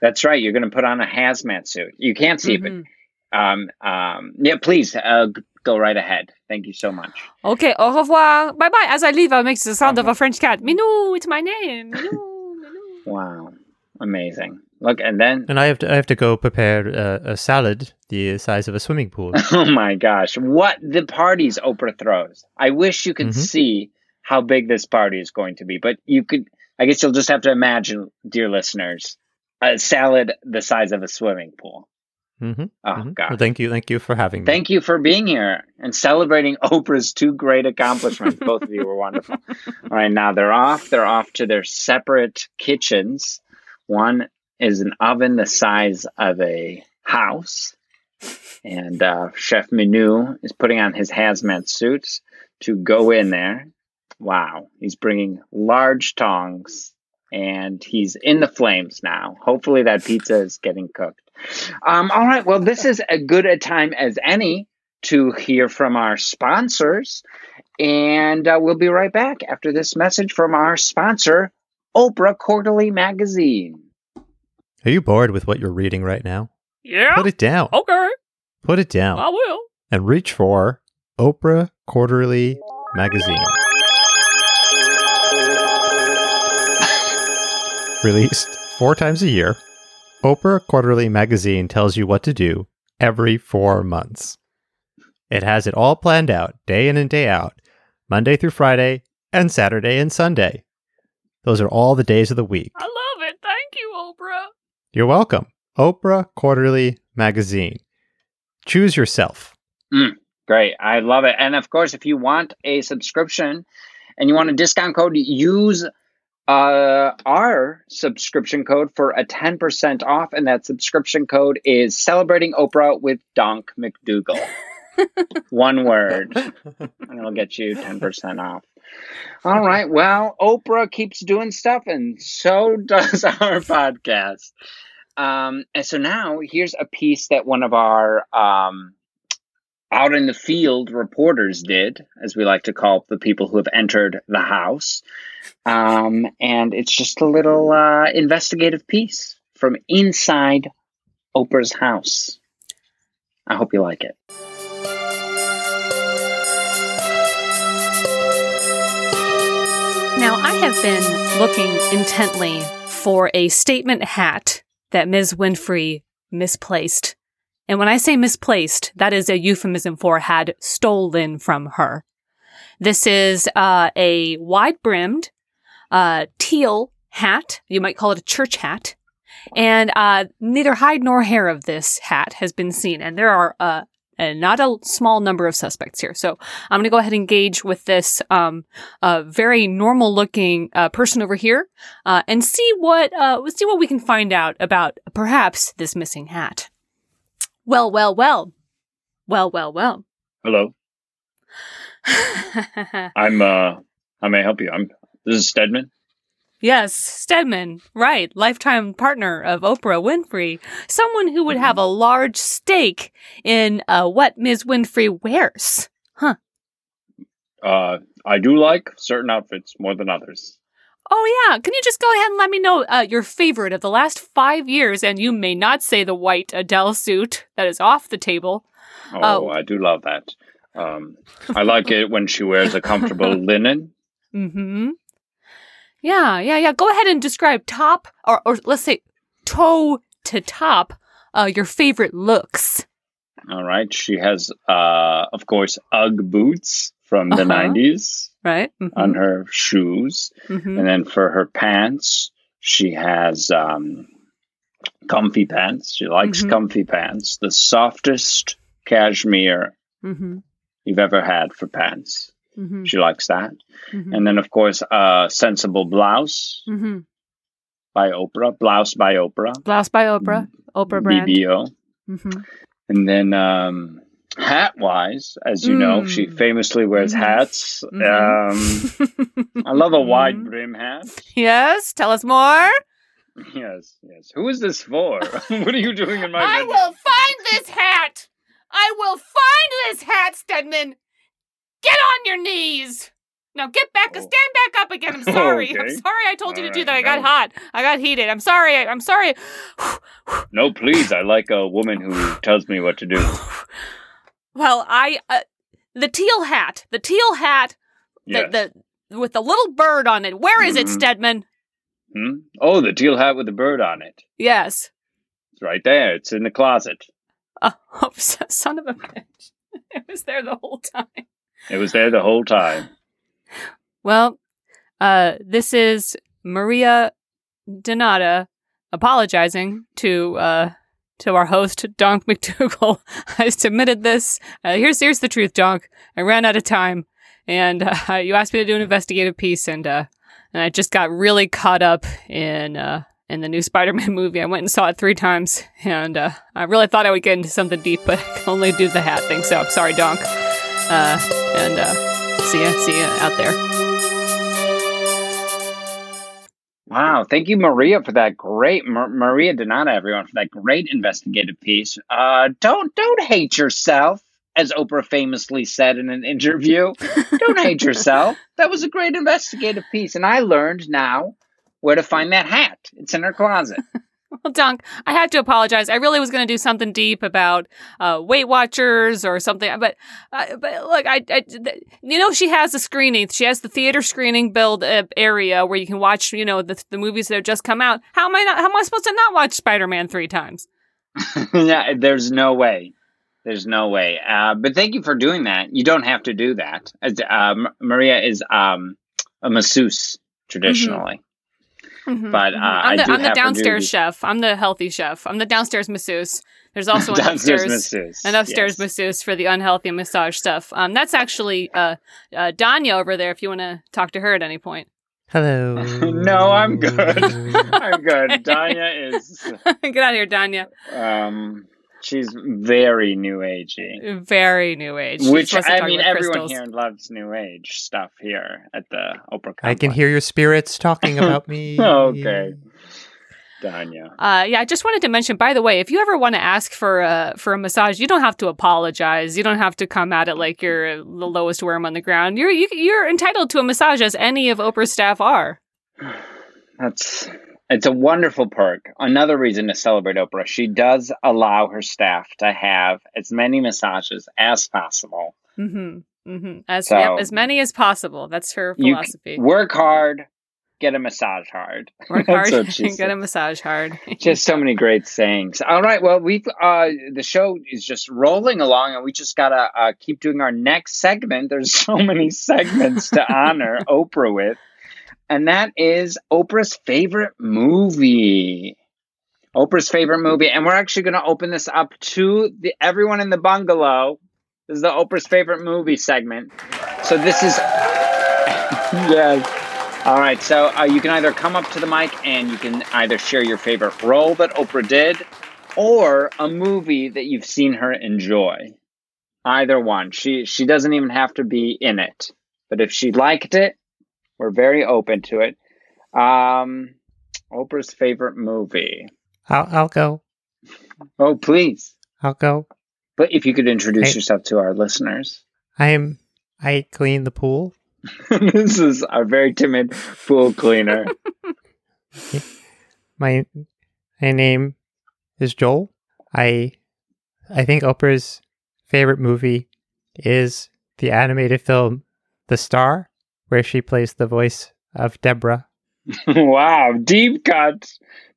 [0.00, 0.40] That's right.
[0.40, 1.94] You're going to put on a hazmat suit.
[1.98, 2.82] You can't see it, Mhm.
[2.82, 2.90] but
[3.32, 4.56] um, um, yeah.
[4.60, 5.26] Please uh,
[5.64, 6.30] go right ahead.
[6.48, 7.10] Thank you so much.
[7.44, 8.52] Okay, au revoir.
[8.52, 8.86] Bye bye.
[8.88, 10.60] As I leave, I make the sound of a French cat.
[10.60, 11.92] Minou, it's my name.
[11.92, 13.06] Minou, Minou.
[13.06, 13.52] Wow,
[14.00, 14.60] amazing.
[14.80, 17.92] Look, and then And I have to I have to go prepare a, a salad
[18.08, 19.32] the size of a swimming pool.
[19.52, 22.44] oh my gosh, what the parties Oprah throws!
[22.58, 23.34] I wish you could Mhm.
[23.34, 23.90] see
[24.22, 26.48] how big this party is going to be, but you could.
[26.78, 29.16] I guess you'll just have to imagine, dear listeners,
[29.62, 31.88] a salad the size of a swimming pool.
[32.38, 32.52] Hmm
[32.84, 33.30] Oh God.
[33.30, 34.46] Well, thank you, thank you for having me.
[34.46, 38.38] Thank you for being here and celebrating Oprah's two great accomplishments.
[38.44, 39.36] Both of you were wonderful.
[39.48, 40.90] All right, now they're off.
[40.90, 43.40] They're off to their separate kitchens.
[43.86, 47.74] One is an oven the size of a house.
[48.64, 52.22] And uh, Chef Minou is putting on his hazmat suits
[52.60, 53.66] to go in there.
[54.20, 54.68] Wow.
[54.78, 56.92] He's bringing large tongs
[57.32, 59.36] and he's in the flames now.
[59.42, 61.20] Hopefully, that pizza is getting cooked.
[61.84, 62.44] Um, all right.
[62.46, 64.68] Well, this is as good a time as any
[65.02, 67.22] to hear from our sponsors.
[67.78, 71.50] And uh, we'll be right back after this message from our sponsor,
[71.96, 73.80] Oprah Quarterly Magazine.
[74.84, 76.50] Are you bored with what you're reading right now?
[76.84, 77.14] Yeah.
[77.16, 77.68] Put it down.
[77.72, 78.08] Okay,
[78.62, 79.58] Put it down I will.
[79.90, 80.82] and reach for
[81.18, 82.60] Oprah Quarterly
[82.94, 83.36] Magazine.
[88.04, 89.56] Released four times a year,
[90.24, 92.66] Oprah Quarterly Magazine tells you what to do
[92.98, 94.38] every four months.
[95.30, 97.60] It has it all planned out, day in and day out,
[98.10, 100.64] Monday through Friday, and Saturday and Sunday.
[101.44, 102.72] Those are all the days of the week.
[102.74, 103.36] I love it.
[103.40, 104.46] Thank you, Oprah.
[104.92, 105.46] You're welcome.
[105.78, 107.78] Oprah Quarterly Magazine.
[108.66, 109.54] Choose yourself.
[109.94, 110.14] Mm,
[110.48, 110.74] great.
[110.80, 111.36] I love it.
[111.38, 113.64] And of course, if you want a subscription
[114.18, 115.86] and you want a discount code, use
[116.48, 120.32] uh, our subscription code for a 10% off.
[120.32, 124.44] And that subscription code is Celebrating Oprah with Donk McDougal.
[125.50, 126.36] One word.
[126.36, 128.64] And it'll get you 10% off.
[129.44, 129.88] All right.
[129.88, 134.52] Well, Oprah keeps doing stuff, and so does our podcast.
[135.16, 138.94] Um, and so now here's a piece that one of our um,
[139.92, 143.68] out in the field reporters did, as we like to call the people who have
[143.72, 145.02] entered the house.
[145.66, 150.70] Um, and it's just a little uh, investigative piece from inside
[151.36, 152.38] Oprah's house.
[153.46, 154.16] I hope you like it.
[160.18, 161.02] Now, I have been
[161.40, 165.34] looking intently for a statement hat that Ms.
[165.34, 167.16] Winfrey misplaced.
[167.68, 172.04] And when I say misplaced, that is a euphemism for had stolen from her.
[172.80, 175.30] This is uh, a wide brimmed
[175.90, 177.60] uh, teal hat.
[177.68, 178.96] You might call it a church hat.
[179.56, 183.02] And uh, neither hide nor hair of this hat has been seen.
[183.02, 183.82] And there are uh,
[184.18, 186.14] not a small number of suspects here.
[186.14, 186.38] So
[186.70, 188.64] I'm going to go ahead and engage with this um,
[189.00, 191.68] uh, very normal looking uh, person over here
[192.04, 196.68] and see what uh, see what we can find out about perhaps this missing hat.
[197.64, 198.52] Well, well, well,
[199.26, 200.04] well, well, well.
[200.44, 200.74] Hello,
[203.16, 203.76] I'm uh
[204.20, 204.70] how may I help you?
[204.70, 204.88] I'm
[205.24, 205.90] this is Stedman.
[206.60, 213.12] yes, Stedman, right, lifetime partner of Oprah Winfrey, someone who would have a large stake
[213.44, 214.64] in uh, what Ms.
[214.64, 215.88] Winfrey wears.
[216.14, 216.34] Huh?
[217.62, 220.58] Uh I do like certain outfits more than others.
[221.14, 223.82] Oh yeah, can you just go ahead and let me know uh, your favorite of
[223.82, 225.04] the last five years?
[225.04, 228.64] And you may not say the white Adele suit that is off the table.
[229.12, 229.48] Oh, Oh.
[229.50, 230.28] I do love that.
[230.74, 231.16] Um
[231.54, 233.92] I like it when she wears a comfortable linen.
[234.34, 234.90] Mm-hmm.
[236.00, 236.72] Yeah, yeah, yeah.
[236.72, 239.02] Go ahead and describe top, or, or let's say
[239.44, 240.94] toe to top,
[241.34, 242.86] uh, your favorite looks.
[243.50, 243.92] All right.
[243.92, 247.68] She has uh of course Ugg boots from the Uh-huh.
[247.68, 248.70] 90s Right.
[248.80, 250.32] Mhm, on her shoes.
[250.48, 250.78] mhm.
[250.78, 254.06] And then for her pants, she has um
[255.08, 255.94] comfy pants.
[255.94, 256.50] She likes Mhm.
[256.50, 257.38] comfy pants.
[257.40, 260.42] The softest cashmere Mhm,
[260.84, 262.32] you've ever had for pants.
[262.58, 263.52] mhm, She likes that.
[263.92, 266.62] mhm, And then, of course, a sensible blouse
[267.94, 271.28] by Oprah, blouse by Oprah, Blouse by Oprah, Oprah brand.
[271.28, 271.66] BBO.
[272.88, 274.00] And then, um,
[274.38, 276.36] hat wise, as you know, she Mm.
[276.38, 277.18] famously wears Mhm.
[277.18, 277.82] hats.
[277.84, 279.62] Um, Mhm.
[279.66, 280.44] I love a wide Mhm.
[280.50, 281.04] brim hat.
[281.36, 282.70] Yes, tell us more.
[283.54, 284.30] Yes, yes.
[284.34, 285.18] Who is this for?
[285.48, 286.68] what are you doing in my I bedroom?
[286.68, 288.28] will find this hat.
[288.70, 290.96] I will find this hat, Stedman.
[291.82, 293.10] Get on your knees.
[293.54, 294.20] Now get back, Oh.
[294.20, 295.14] stand back up again.
[295.14, 295.70] I'm sorry.
[295.70, 296.94] I'm sorry I told you to do that.
[296.94, 297.52] I got hot.
[297.72, 298.28] I got heated.
[298.28, 298.76] I'm sorry.
[298.76, 299.34] I, I'm sorry.
[300.52, 301.10] No, please.
[301.12, 303.16] I like a woman who tells me what to do.
[304.54, 305.40] well, I uh,
[305.94, 307.76] the teal hat, the teal hat,
[308.26, 308.50] Yes.
[308.52, 308.72] the,
[309.10, 310.38] the with the little bird on it.
[310.40, 310.90] Where is it, Mhm.
[310.94, 311.44] Stedman?
[312.16, 312.30] Hmm?
[312.60, 314.22] Oh, the teal hat with the bird on it.
[314.38, 314.90] Yes.
[315.52, 316.14] It's right there.
[316.16, 317.04] It's in the closet.
[317.62, 319.50] Oh, son of a bitch!
[319.94, 321.06] It was there the whole time.
[321.70, 322.88] It was there the whole time.
[324.04, 324.38] Well,
[325.00, 327.12] uh, this is Maria
[327.68, 328.46] Donata
[328.92, 330.70] apologizing to uh,
[331.22, 333.00] to our host Donk McDougal.
[333.38, 334.40] I submitted this.
[334.64, 335.88] Uh, here's here's the truth, Donk.
[336.16, 337.06] I ran out of time,
[337.46, 340.04] and uh, you asked me to do an investigative piece, and uh,
[340.52, 344.40] and I just got really caught up in uh, in the new Spider-Man movie.
[344.40, 347.38] I went and saw it three times, and uh, I really thought I would get
[347.38, 349.42] into something deep, but I can only do the hat thing.
[349.42, 350.20] So I'm sorry, Donk.
[350.90, 351.18] Uh,
[351.56, 353.91] and see ya, see ya out there.
[356.92, 361.58] Wow, thank you, Maria, for that great Mar- Maria Donata, everyone, for that great investigative
[361.58, 361.96] piece.
[362.10, 364.22] Uh, don't don't hate yourself,
[364.54, 366.92] as Oprah famously said in an interview.
[367.38, 368.36] don't hate yourself.
[368.58, 371.34] That was a great investigative piece, and I learned now
[371.80, 372.78] where to find that hat.
[372.98, 373.80] It's in her closet.
[374.42, 375.88] Well, Dunk, I had to apologize.
[375.88, 377.68] I really was going to do something deep about
[378.00, 379.96] uh, Weight Watchers or something, but
[380.32, 383.28] uh, but look, I, I th- you know she has the screening.
[383.28, 386.82] She has the theater screening build uh, area where you can watch you know the,
[386.90, 388.00] the movies that have just come out.
[388.14, 388.56] How am I not?
[388.56, 390.66] How am I supposed to not watch Spider Man three times?
[391.52, 392.94] yeah, there's no way.
[393.44, 394.18] There's no way.
[394.26, 395.68] Uh, but thank you for doing that.
[395.72, 396.92] You don't have to do that.
[397.02, 398.96] Uh, Maria is um,
[399.42, 400.16] a masseuse
[400.48, 401.20] traditionally.
[402.06, 402.56] Mhm, But, mhm.
[402.56, 404.24] uh, I'm the, do I'm the have to do downstairs the- chef.
[404.24, 405.26] I'm the healthy chef.
[405.26, 406.42] I'm the downstairs masseuse.
[406.74, 407.70] There's also an Downstairs upstairs.
[407.92, 408.22] masseuse.
[408.24, 408.78] An upstairs yes.
[408.78, 410.72] masseuse for the unhealthy massage stuff.
[410.72, 411.96] Um, that's actually uh,
[412.34, 413.30] uh, Danya over there.
[413.30, 414.88] If you want to talk to her at any point.
[415.28, 415.76] Hello.
[416.12, 416.94] No, I'm good.
[416.98, 418.30] I'm good.
[418.44, 419.38] Danya is,
[419.82, 420.66] Get out of here, Danya.
[420.92, 421.66] um,
[422.02, 424.24] she's very new agey.
[424.24, 425.20] Very new age.
[425.20, 426.50] She's Which I mean, everyone crystals.
[426.50, 429.54] here loves new age stuff here at the Oprah.
[429.62, 431.80] I can hear your spirits talking about me.
[431.80, 432.54] Okay.
[433.62, 434.12] Danya.
[434.18, 435.36] Uh, yeah, I just wanted to mention.
[435.36, 438.08] By the way, if you ever want to ask for a for a massage, you
[438.08, 439.38] don't have to apologize.
[439.38, 442.38] You don't have to come at it like you're the lowest worm on the ground.
[442.38, 445.60] You're you, you're entitled to a massage, as any of Oprah's staff are.
[446.78, 447.28] That's
[447.72, 448.92] it's a wonderful perk.
[448.98, 450.46] Another reason to celebrate Oprah.
[450.46, 455.34] She does allow her staff to have as many massages as possible.
[455.58, 455.98] Mm-hmm.
[456.30, 456.60] Mm-hmm.
[456.68, 458.28] As So- yep, as many as possible.
[458.28, 459.38] That's her philosophy.
[459.38, 460.26] Work hard,
[460.80, 461.90] get a massage hard.
[462.10, 462.50] Work hard
[462.96, 463.98] get a massage hard.
[464.18, 465.60] Just so many great sayings.
[465.60, 469.68] All right, well, we've uh, the show is just rolling along, and we just gotta
[469.76, 471.50] uh, keep doing our next segment.
[471.50, 474.58] There's so many segments to honor Oprah with,
[475.32, 478.76] and that is Oprah's favorite movie.
[479.56, 483.30] Oprah's favorite movie, and we're actually going to open this up to the everyone in
[483.30, 484.18] the bungalow.
[484.68, 486.52] This is the Oprah's favorite movie segment.
[487.04, 487.56] So this is
[488.92, 490.04] yes.
[490.04, 492.82] All right, so uh, you can either come up to the mic and you can
[492.92, 495.16] either share your favorite role that Oprah did
[495.76, 498.74] or a movie that you've seen her enjoy.
[499.46, 500.10] Either one.
[500.10, 502.32] She she doesn't even have to be in it.
[502.68, 503.76] But if she liked it,
[504.38, 505.56] we're very open to it.
[506.18, 506.94] Um
[507.52, 509.06] Oprah's favorite movie.
[509.48, 510.22] I'll, I'll go.
[511.18, 511.94] Oh, please.
[512.22, 512.66] I'll go.
[513.16, 514.14] But if you could introduce Hey.
[514.14, 515.44] yourself to our listeners.
[515.78, 516.18] I am.
[516.62, 517.74] I clean the pool.
[518.30, 519.90] this is our very timid
[520.26, 521.04] pool cleaner.
[523.18, 523.46] My
[524.20, 524.74] my name
[525.38, 525.92] is Joel.
[526.34, 526.72] I
[527.48, 528.40] I think Oprah's
[528.86, 529.68] favorite movie
[530.16, 530.68] is
[530.98, 532.04] the animated film
[532.48, 533.08] The Star,
[533.52, 535.66] where she plays the voice of Deborah.
[536.26, 537.86] wow, deep cut.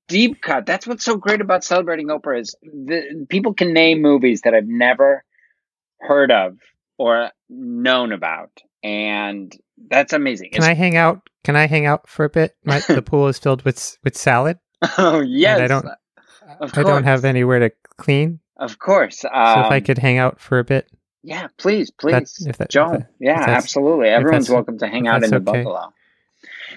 [0.10, 0.66] Deep cut.
[0.66, 4.68] That's what's so great about celebrating Oprah is the people can name movies that I've
[4.68, 5.24] never
[6.02, 6.58] heard of
[6.98, 8.52] or known about.
[8.84, 9.52] And
[9.90, 10.52] that's amazing.
[10.52, 11.22] Can I hang out?
[11.46, 12.56] Can I hang out for a bit?
[12.66, 14.60] My, the pool is filled with with salad.
[14.98, 15.62] oh yes.
[15.62, 15.88] I don't.
[16.60, 18.42] I don't have anywhere to clean.
[18.58, 19.24] Of course.
[19.24, 20.92] Um, So if I could hang out for a bit,
[21.26, 22.12] Yeah, please, please.
[22.12, 24.10] That's- if that- if that- yeah, if absolutely.
[24.10, 25.44] Everyone's welcome to hang out in the okay.
[25.44, 25.92] bungalow.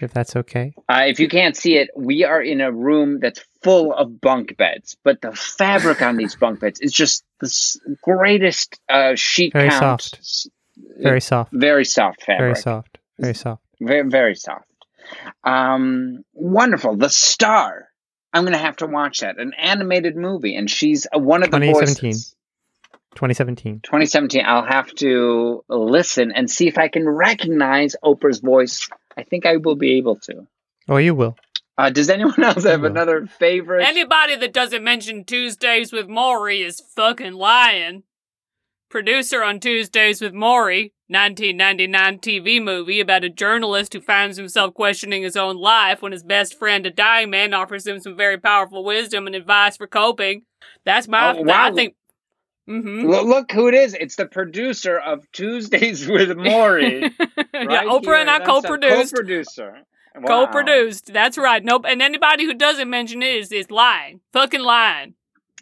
[0.00, 0.72] if that's okay.
[0.88, 4.56] Uh, if you can't see it, we are in a room that's full of bunk
[4.56, 9.68] beds, but the fabric on these bunk beds is just the greatest uh, sheet Very
[9.68, 10.02] count.
[10.02, 10.48] soft.
[10.98, 11.52] Very soft.
[11.52, 12.38] Very soft fabric.
[12.38, 12.98] Very soft.
[13.18, 13.62] Very soft.
[13.80, 14.64] Very, very soft.
[15.44, 16.96] Um, wonderful.
[16.96, 17.88] The Star.
[18.32, 19.38] I'm going to have to watch that.
[19.38, 22.34] An animated movie, and she's uh, one of the voices.
[23.18, 23.80] 2017.
[23.82, 24.44] 2017.
[24.46, 28.88] I'll have to listen and see if I can recognize Oprah's voice.
[29.16, 30.46] I think I will be able to.
[30.88, 31.36] Oh, you will.
[31.76, 32.90] Uh, does anyone else have will.
[32.90, 33.84] another favorite?
[33.84, 38.04] Anybody that doesn't mention Tuesdays with Morrie is fucking lying.
[38.88, 45.24] Producer on Tuesdays with Morrie, 1999 TV movie about a journalist who finds himself questioning
[45.24, 48.84] his own life when his best friend, a dying man, offers him some very powerful
[48.84, 50.42] wisdom and advice for coping.
[50.84, 51.36] That's my.
[51.36, 51.68] Oh, wow.
[51.68, 51.96] I think.
[52.68, 53.06] Mm-hmm.
[53.08, 53.94] Look, look who it is.
[53.94, 57.02] It's the producer of Tuesdays with Morrie.
[57.54, 58.14] yeah, Oprah here.
[58.14, 59.14] and I That's co-produced.
[59.14, 59.78] Co-producer.
[60.16, 60.46] Wow.
[60.46, 61.12] Co-produced.
[61.12, 61.64] That's right.
[61.64, 61.84] Nope.
[61.88, 64.20] And anybody who doesn't mention it is is lying.
[64.32, 65.14] Fucking lying.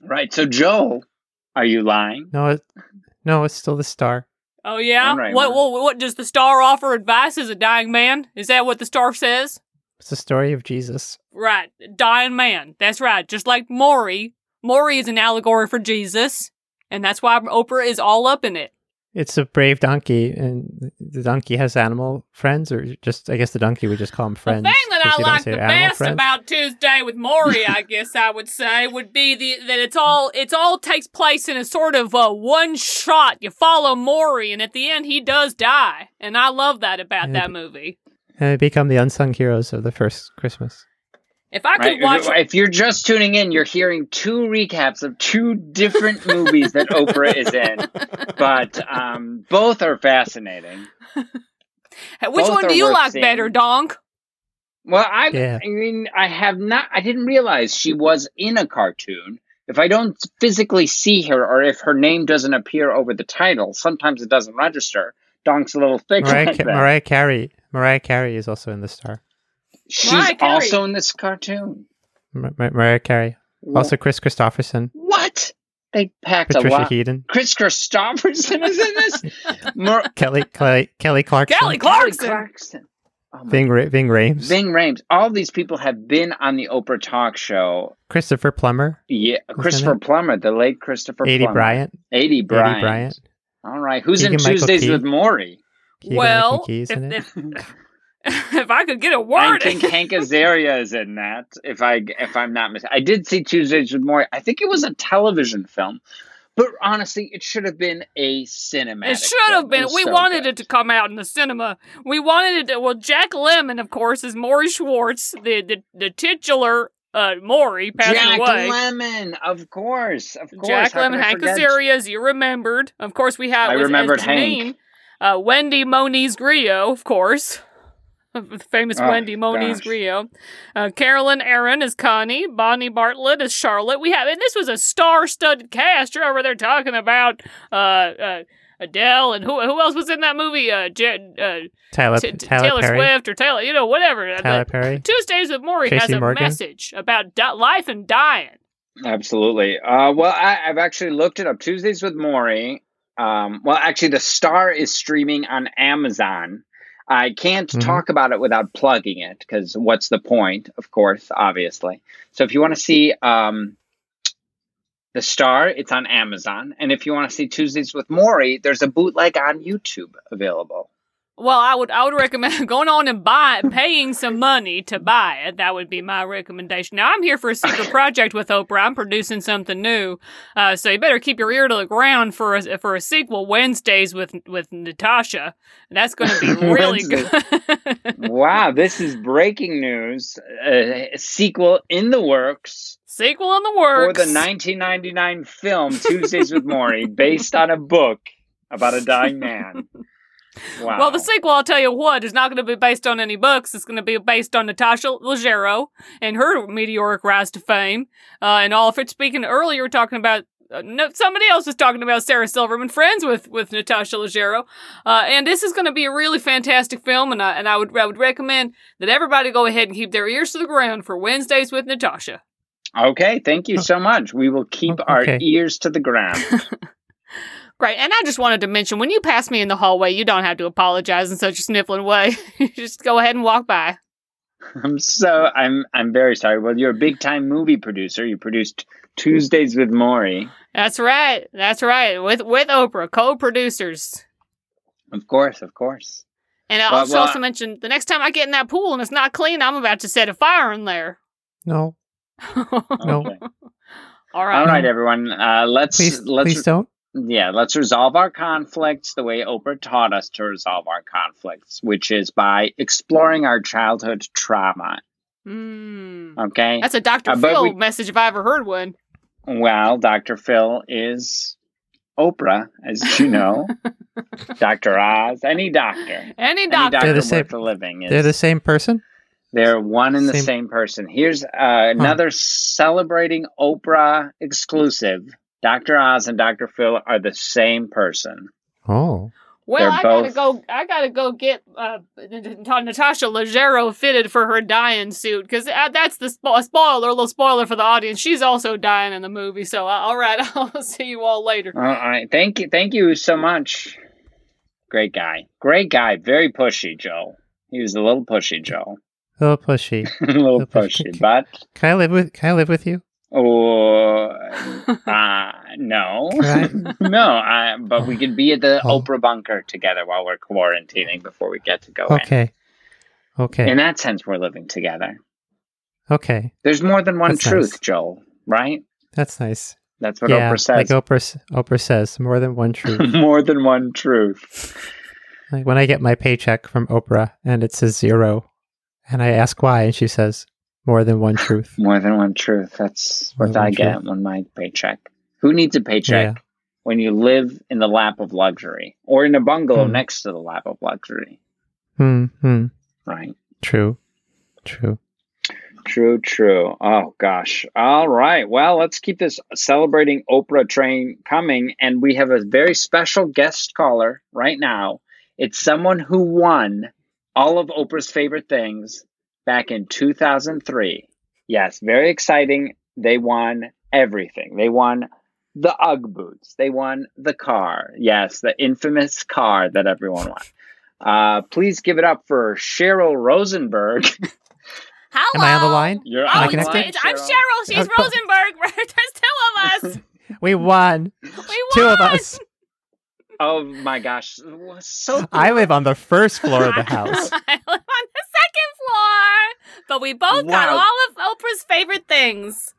[0.02, 0.32] Right.
[0.32, 1.02] So, Joe,
[1.54, 2.30] are you lying?
[2.32, 2.62] No, it,
[3.24, 4.26] no, it's still the star.
[4.64, 5.10] Oh yeah.
[5.10, 8.26] All right, what, well- what what does the star offer advice as a dying man?
[8.34, 9.60] Is that what the star says?
[10.00, 11.18] It's the story of Jesus.
[11.32, 12.74] Right, dying man.
[12.78, 13.26] That's right.
[13.26, 14.32] Just like Morrie.
[14.64, 16.50] Morrie is an allegory for Jesus,
[16.90, 18.72] and that's why Oprah is all up in it.
[19.14, 23.58] It's a brave donkey, and the donkey has animal friends, or just I guess the
[23.58, 24.64] donkey we just call them friends.
[24.64, 26.12] the thing that I like the best friends.
[26.12, 30.30] about Tuesday with Morrie, I guess I would say, would be the that it's all
[30.34, 33.38] it's all takes place in a sort of uh, one shot.
[33.40, 37.28] You follow Morrie, and at the end he does die, and I love that about
[37.28, 37.98] Yeah, that movie.
[38.38, 40.84] and they become the unsung heroes of the first Christmas.
[41.56, 42.02] If I could Right?
[42.02, 46.88] watch, If you're just tuning in, you're hearing two recaps of two different movies that
[46.88, 47.78] Oprah is in,
[48.36, 50.86] but um, both are fascinating.
[51.14, 51.26] which
[52.46, 53.22] both one do you like seeing.
[53.22, 53.96] better, Donk?
[54.84, 55.58] Well, I, Yeah.
[55.64, 56.86] I mean, I have not.
[56.92, 59.38] I didn't realize she was in a cartoon.
[59.68, 63.72] If I don't physically see her, or if her name doesn't appear over the title,
[63.74, 65.14] sometimes it doesn't register.
[65.44, 67.50] Donk's a little thick Mariah, like Ca- Mariah Carey.
[67.72, 69.22] Mariah Carey is also in the star.
[69.88, 71.86] She's also in this cartoon.
[72.32, 73.36] Mar- Mar- Mariah Carey.
[73.74, 75.52] Also, Kris Kristofferson, what?
[75.92, 76.88] They packed a Patricia lot.
[76.88, 79.22] Heaton, Kris Kristofferson is in this.
[79.74, 82.26] Mar- Kelly Kelly Kelly Clarkson, Kelly Kelly Clarkson.
[82.28, 82.86] Clarkson.
[83.34, 85.00] Oh my Ving Ra- Ving Rhames, Ving Rhames.
[85.10, 87.96] All these people have been on the Oprah talk show.
[88.08, 89.96] Christopher Plummer, Yeah, Christopher?
[89.96, 91.52] Plummer, the late Christopher Aidy Plummer.
[91.54, 92.78] Bryant, Aidy Bryant.
[92.78, 93.20] Aidy Bryant,
[93.64, 94.02] All right.
[94.02, 94.90] Who's in Keegan-Michael Tuesdays Key.
[94.90, 95.56] with Morrie?
[96.02, 97.16] Keegan well, Michael Key's if, in it.
[97.18, 97.74] if,
[98.52, 101.52] if I could get a word, I think Hank Azaria is in that.
[101.62, 104.26] If I if I'm not mistaken, I did see Tuesdays with Morrie.
[104.32, 106.00] I think it was a television film,
[106.56, 109.12] but honestly, it should have been a cinematic.
[109.12, 109.86] It should have been.
[109.94, 110.50] We so wanted good.
[110.50, 111.78] it to come out in the cinema.
[112.04, 112.80] We wanted it to.
[112.80, 118.14] Well, Jack Lemmon, of course, is Morrie Schwartz, the the, the titular uh, Morrie, passed
[118.14, 118.68] Jack away.
[118.68, 120.66] Lemmon, of course, of course.
[120.66, 121.42] Jack Lemmon, Hank?
[121.42, 122.92] Azaria, as you remembered.
[122.98, 124.76] Of course, we have I was, remembered Janine, Hank.
[125.20, 127.60] Uh, Wendy Moniz Griot, of course.
[128.50, 129.86] The famous Oh, Wendy Moniz gosh.
[129.86, 130.28] Griot.
[130.74, 132.46] Uh, Caroline Aaron is Connie.
[132.46, 134.00] Bonnie Bartlett is Charlotte.
[134.00, 136.14] We have, and this was a star-studded cast.
[136.14, 138.42] You're over there talking about uh, uh,
[138.80, 140.70] Adele and who who else was in that movie?
[140.70, 144.36] Uh, J- uh, Tyler T- T- Tyler, Taylor Perry, Swift or Taylor, you know, whatever.
[144.36, 145.00] Tyler But Perry.
[145.00, 146.42] Tuesdays with Morrie Tracy has a Morgan.
[146.44, 148.50] message about di- life and dying.
[149.04, 149.78] Absolutely.
[149.78, 151.58] Uh, well, I, I've actually looked it up.
[151.60, 152.80] Tuesdays with Morrie.
[153.18, 156.64] Um, well, actually, the Star is streaming on Amazon.
[157.08, 157.80] I can't Mhm.
[157.80, 160.70] talk about it without plugging it because what's the point?
[160.76, 162.00] Of course, obviously.
[162.32, 163.76] So if you want to see um,
[165.14, 168.82] the Star, it's on Amazon, and if you want to see Tuesdays with Morrie, there's
[168.82, 170.90] a bootleg on YouTube available.
[171.38, 175.42] Well, I would I would recommend going on and buy paying some money to buy
[175.46, 175.58] it.
[175.58, 176.96] That would be my recommendation.
[176.96, 178.80] Now I'm here for a secret project with Oprah.
[178.80, 180.18] I'm producing something new,
[180.56, 183.44] uh, so you better keep your ear to the ground for a, for a sequel
[183.44, 185.54] Wednesdays with with Natasha.
[185.90, 187.30] That's going to be really good.
[188.30, 190.38] wow, this is breaking news.
[190.64, 192.96] Uh, a sequel in the works.
[193.04, 198.20] sequel in the works for the 1999 film Tuesdays with Morrie, based on a book
[198.70, 199.86] about a dying man.
[200.80, 200.98] Wow.
[200.98, 203.36] Well, the sequel, I'll tell you what, is not going to be based on any
[203.36, 203.74] books.
[203.74, 205.88] It's going to be based on Natasha Leggero
[206.20, 208.06] and her meteoric rise to fame.
[208.40, 210.44] Uh, and all of it, speaking earlier, we were talking about.
[210.68, 214.64] Uh, no, somebody else was talking about Sarah Silverman, friends with with Natasha Leggero,
[215.04, 217.76] uh, and this is going to be a really fantastic film, and I and I
[217.76, 221.06] would I would recommend that everybody go ahead and keep their ears to the ground
[221.06, 222.42] for Wednesdays with Natasha.
[222.98, 224.34] okay, thank you so much.
[224.34, 226.42] We will keep our ears to the ground.
[227.78, 230.24] Great, and I just wanted to mention when you pass me in the hallway, you
[230.24, 232.34] don't have to apologize in such a sniffling way.
[232.74, 233.98] Just go ahead and walk by.
[234.82, 236.58] I'm so I'm I'm very sorry.
[236.58, 238.24] Well, you're a big time movie producer.
[238.24, 241.46] You produced Tuesdays with Morrie, That's right.
[241.52, 242.18] That's right.
[242.18, 244.24] With with Oprah, co-producers.
[245.12, 246.24] of course, of course.
[246.68, 249.00] And I also well, also mentioned the next time I get in that pool and
[249.00, 251.18] it's not clean, I'm about to set a fire in there.
[251.64, 251.96] No,
[252.56, 253.22] No.
[253.26, 253.38] Okay.
[254.34, 254.60] All right.
[254.60, 255.30] All right, everyone.
[255.30, 256.88] Uh, let's please, let's please don't.
[257.16, 262.10] Yeah let's resolve our conflicts the way Oprah taught us to resolve our conflicts, which
[262.10, 264.98] is by exploring our childhood trauma.
[265.46, 266.36] Mm.
[266.48, 266.80] Okay.
[266.82, 267.30] That's a Dr.
[267.32, 268.94] Uh, Phil we- message if I ever heard one.
[269.46, 270.36] Well, Dr.
[270.36, 271.56] Phil is
[272.18, 273.66] Oprah, as you know.
[274.58, 274.98] Dr.
[274.98, 276.00] Oz, any doctor.
[276.10, 276.90] Any Any doctor.
[276.92, 279.02] doctor They're the worth same- a living is They're the same person.
[279.52, 281.06] they're one and the same- same person.
[281.08, 285.22] Here's uh, another celebrating Oprah exclusive.
[285.62, 285.96] Dr.
[285.98, 286.68] Oz and Dr.
[286.68, 288.48] Phil are the same person.
[288.88, 289.30] Oh,
[289.68, 290.62] well, they're I gotta go.
[290.68, 296.18] I gotta go get uh, Natasha Leggero fitted for her dying suit because uh, that's
[296.18, 298.20] the spo- spoiler, a little spoiler for the audience.
[298.20, 299.64] She's also dying in the movie.
[299.64, 301.72] So, uh, all right, I'll see you all later.
[301.74, 302.30] All right.
[302.30, 302.68] Thank you.
[302.70, 303.98] Thank you so much.
[304.88, 305.46] Great guy.
[305.58, 306.16] Great guy.
[306.16, 307.34] Very pushy, Joe.
[307.70, 308.98] He was a little pushy, Joe.
[309.40, 310.08] a little pushy.
[310.20, 311.06] a little Little pushy.
[311.10, 312.32] pushy, but Can I live with?
[312.32, 313.02] Can I live with you?
[313.32, 314.28] Oh,
[315.06, 316.70] uh, no, Right.
[317.00, 317.18] no.
[317.30, 319.00] I, but we could be at the Oh.
[319.02, 322.12] Oprah bunker together while we're quarantining before we get to go in.
[322.22, 322.52] Okay.
[323.38, 323.70] Okay.
[323.70, 325.16] In that sense, we're living together.
[326.10, 326.52] okay.
[326.62, 327.80] There's more than one That's truth, nice.
[327.80, 328.22] Joel.
[328.46, 328.82] Right?
[329.14, 329.74] That's nice.
[329.98, 330.90] That's what yeah, Oprah says.
[330.90, 331.38] like Oprah.
[331.52, 333.00] Oprah says more than one truth.
[333.14, 334.76] more than one truth.
[335.50, 338.50] like when I get my paycheck from Oprah and it says zero,
[339.08, 340.46] and I ask why, and she says
[340.86, 341.74] More than one truth.
[341.78, 342.74] More than one truth.
[342.78, 344.98] That's More what I get on my paycheck.
[345.42, 346.42] Who needs a paycheck Yeah.
[346.84, 349.92] when you live in the lap of luxury or in a bungalow Hmm.
[349.92, 351.40] next to the lap of luxury?
[351.96, 352.26] Hmm.
[352.40, 352.66] Hmm.
[353.04, 353.34] Right.
[353.62, 353.98] True.
[354.64, 354.98] True.
[355.84, 356.76] True, true.
[356.80, 357.64] Oh gosh.
[357.76, 358.48] All right.
[358.48, 361.74] Well, let's keep this celebrating Oprah train coming.
[361.80, 365.00] And we have a very special guest caller right now.
[365.38, 366.90] It's someone who won
[367.36, 369.04] all of Oprah's favorite things
[369.46, 371.08] back in 2003.
[371.48, 372.74] Yes, very exciting.
[372.96, 374.56] They won everything.
[374.56, 375.08] They won
[375.54, 376.54] the Ugg boots.
[376.58, 377.92] They won the car.
[377.96, 380.38] Yes, the infamous car that everyone won.
[381.00, 384.04] Uh, please give it up for Cheryl Rosenberg.
[385.10, 385.26] Hello.
[385.34, 386.00] Am I on the line?
[386.04, 386.94] You're Am I on the it's connected?
[386.94, 387.00] me.
[387.04, 387.66] I'm Cheryl.
[387.66, 388.54] She's Rosenberg.
[388.76, 389.98] There's two of us.
[390.40, 391.12] We won.
[391.22, 391.46] We won.
[391.72, 392.40] Two of us.
[393.38, 394.40] Oh my gosh,
[394.80, 395.28] so cool.
[395.30, 397.30] I live on the first floor of the house.
[397.32, 398.05] I live on the second floor,
[399.88, 402.72] but we both got all of Oprah's favorite things.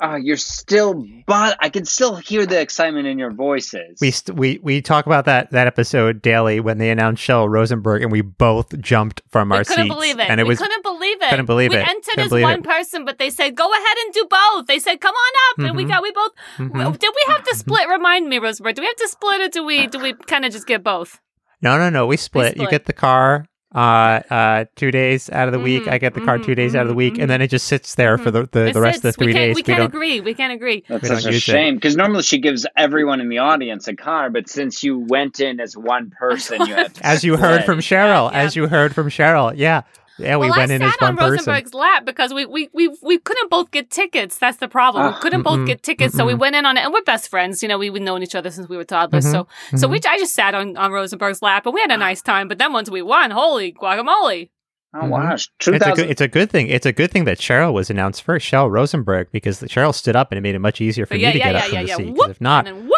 [0.00, 3.98] Oh, you're still, but I can still hear the excitement in your voices.
[4.00, 8.02] We st- we we talk about that that episode daily when they announced Cheryl Rosenberg,
[8.02, 10.30] and we both jumped from We our couldn't seats, believe it.
[10.30, 11.30] and it we was couldn't believe it.
[11.30, 11.80] couldn't believe we it.
[11.80, 12.64] We entered Couldn't as one it.
[12.64, 14.66] person, but they said go ahead and do both.
[14.68, 15.32] They said come on
[15.64, 15.88] up, and we Mhm.
[15.88, 16.30] got we both.
[16.58, 16.98] Mhm.
[17.00, 17.88] Did we have to split?
[17.88, 18.76] Remind me, Rosenberg.
[18.76, 21.18] Do we have to split, or do we do we kind of just get both?
[21.60, 22.54] no no no we split.
[22.54, 22.70] You split.
[22.70, 23.46] get the car
[23.76, 25.84] uh uh two days out of the week.
[25.84, 27.48] Mhm, I get the car mhm, two days out of the week, and then it
[27.48, 29.18] just sits there for the the, the rest of the sits.
[29.18, 29.54] we three days.
[29.54, 30.20] We can't agree.
[30.20, 30.82] We can't agree.
[30.88, 34.30] That's we such a shame because normally she gives everyone in the audience a car,
[34.30, 37.80] but since you went in as one person, you had to As you heard from
[37.80, 39.82] Cheryl, Yeah, as you heard from Cheryl, yeah,
[40.18, 41.32] yeah, we well, went I in sat as one on person.
[41.32, 44.38] Rosenberg's lap because we, we, we, we couldn't both get tickets.
[44.38, 45.12] That's the problem.
[45.12, 46.80] we couldn't both get tickets, so we went in on it.
[46.84, 47.62] And we're best friends.
[47.62, 49.26] You know, we, we've known each other since we were toddlers.
[49.26, 49.90] Mhm, So so mhm.
[49.92, 52.48] we I just sat on, on Rosenberg's lap and we had a nice time.
[52.48, 54.50] But then once we won, holy guacamole.
[54.94, 55.98] Oh wow, It's a good.
[56.10, 56.68] It's a good thing.
[56.68, 60.32] It's a good thing that Cheryl was announced first, Cheryl Rosenberg, because Cheryl stood up
[60.32, 61.64] and it made it much easier for But me yeah, to yeah, get yeah, up
[61.66, 61.96] from yeah, the seat.
[61.96, 62.06] seat.
[62.06, 62.92] 'cause Whoop, if not, whoop.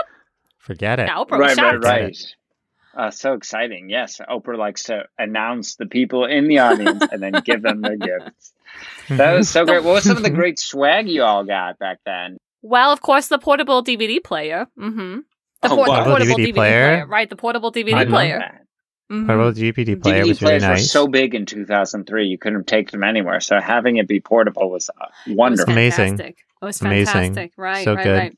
[0.59, 1.07] forget it.
[1.07, 2.17] Now Oprah was right, right, right.
[2.99, 3.89] Uh, so exciting.
[3.89, 7.97] Yes, Oprah likes to announce the people in the audience and then give them their
[8.09, 8.53] gifts.
[9.09, 9.85] That was so great.
[9.85, 12.39] What was some of the great swag you all got back then?
[12.61, 14.67] Well, of course, the portable DVD player.
[14.79, 15.21] Mm-hmm.
[15.63, 16.89] The, Oh, por- the portable DVD DVD, player?
[16.97, 17.07] player.
[17.07, 18.39] Right, the portable I DVD love player.
[18.41, 18.65] that.
[19.11, 19.27] Mhm.
[19.27, 22.91] Portable GPT player DVD was really players were so big in 2003, you couldn't take
[22.91, 23.41] them anywhere.
[23.41, 25.73] So having it be portable was uh, It was wonderful.
[25.73, 26.19] Amazing.
[26.21, 27.53] It was Amazing.
[27.57, 28.19] Right, So right, good.
[28.19, 28.35] right.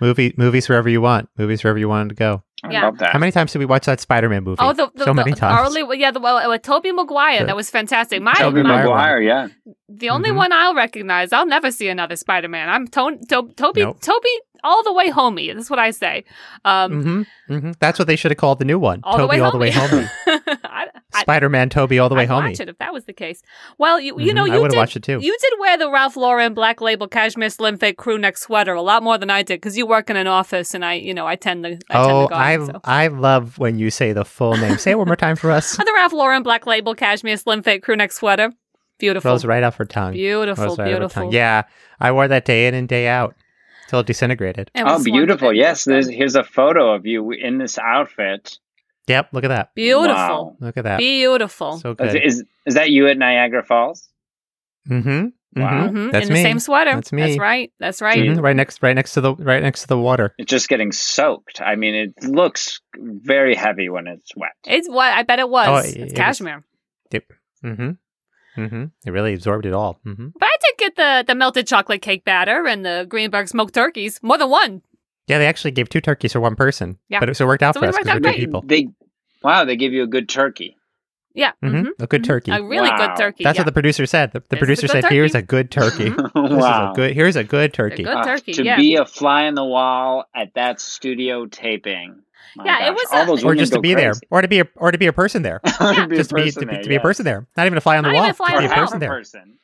[0.00, 1.28] Movie, movies wherever you want.
[1.38, 2.42] Movies wherever you wanted to go.
[2.68, 2.84] I Yeah.
[2.84, 3.10] love that.
[3.10, 4.56] How many times did we watch that Spider-Man movie?
[4.60, 5.76] Oh, the, the, so many the times.
[5.76, 7.40] Early, yeah, the well, with Tobey Maguire.
[7.40, 8.20] The- that was fantastic.
[8.22, 9.48] My, Tobey Tobey my Maguire, yeah.
[9.88, 10.36] the only Mhm.
[10.36, 11.32] one I'll recognize.
[11.32, 12.68] I'll never see another Spider-Man.
[12.68, 14.00] I'm to- to- Tobey, Nope.
[14.00, 14.28] Tobey,
[14.64, 15.54] all the way homie.
[15.54, 16.24] That's what I say.
[16.64, 19.00] Um, hmm hmm That's what they should have called the new one.
[19.04, 20.06] all Tobey the way all the way homey.
[21.16, 21.18] homey.
[21.18, 22.38] I, I, Spider-Man Tobey all the way home.
[22.38, 22.50] I'd homey.
[22.52, 23.42] watch it if that was the case.
[23.78, 24.34] Well, you you Mhm.
[24.34, 25.18] know I you would've did watched it too.
[25.20, 28.82] you did wear the Ralph Lauren Black Label Cashmere Slim Fit crew neck sweater a
[28.82, 31.26] lot more than I did because you work in an office and I you know
[31.26, 32.80] I tend to I oh, tend to go I so.
[32.84, 34.78] I love when you say the full name.
[34.78, 35.76] Say it one more time for us.
[35.76, 38.52] the Ralph Lauren Black Label Cashmere Slim Fit crew neck sweater.
[38.98, 39.30] Beautiful.
[39.30, 40.14] Rolls right off her tongue.
[40.14, 41.24] Beautiful, right beautiful.
[41.24, 41.32] tongue.
[41.32, 41.64] Yeah,
[42.00, 43.34] I wore that day in and day out
[43.88, 44.70] till it disintegrated.
[44.74, 45.52] It Oh, was beautiful.
[45.52, 48.58] Yes, there's, here's a photo of you in this outfit.
[49.06, 49.74] Yep, look at that.
[49.74, 50.14] Beautiful.
[50.14, 50.56] Wow.
[50.60, 50.98] Look at that.
[50.98, 51.78] Beautiful.
[51.78, 52.22] So Is, good.
[52.24, 54.08] is, is that you at Niagara Falls?
[54.88, 55.28] mm-hmm.
[55.58, 55.88] Wow.
[55.88, 56.40] Mhm, That's in me.
[56.40, 56.94] the same sweater.
[56.96, 57.22] That's me.
[57.22, 57.72] That's right.
[57.80, 58.18] That's right.
[58.18, 58.42] Mhm.
[58.42, 60.34] Right next, right next to the, right next to the water.
[60.36, 61.62] It's just getting soaked.
[61.62, 64.50] I mean, it looks very heavy when it's wet.
[64.66, 65.66] It's what I bet it was.
[65.68, 66.62] Oh, it's it was- cashmere.
[67.64, 67.90] Mm-hmm.
[68.60, 68.84] Mm-hmm.
[69.06, 69.98] It really absorbed it all.
[70.06, 70.28] Mm-hmm.
[70.38, 74.20] But I did get the the melted chocolate cake batter and the Greenberg smoked turkeys.
[74.22, 74.82] More than one.
[75.26, 76.98] Yeah, they actually gave two turkeys for one person.
[77.08, 77.20] Yeah.
[77.20, 78.62] but it, so it worked out So for us because we're two people.
[78.64, 78.88] They,
[79.42, 80.76] wow, they give you a good turkey.
[81.34, 81.52] Yeah.
[81.60, 82.26] hmm mhm, A good mhm.
[82.26, 82.50] turkey.
[82.52, 82.96] A really Wow.
[83.08, 83.44] good turkey.
[83.44, 83.60] That's yeah.
[83.62, 84.32] what the producer said.
[84.32, 86.10] The, the This is a producer good said, "Here's a good turkey.
[86.34, 86.92] Wow.
[86.92, 87.12] a good.
[87.12, 88.76] Here's a good turkey." Good Ah, turkey, to yeah.
[88.76, 92.22] be a fly on the wall at that studio taping.
[92.56, 94.40] My Yeah, it was all a- those or women just to go be there, or
[94.40, 96.60] to be a, or to be a person there, To be just to be to,
[96.60, 98.14] person be, there, to be a person there, not even a fly on the Not
[98.14, 98.84] wall, even a fly to on be the a wall.
[98.86, 99.08] person there.
[99.10, 99.58] person.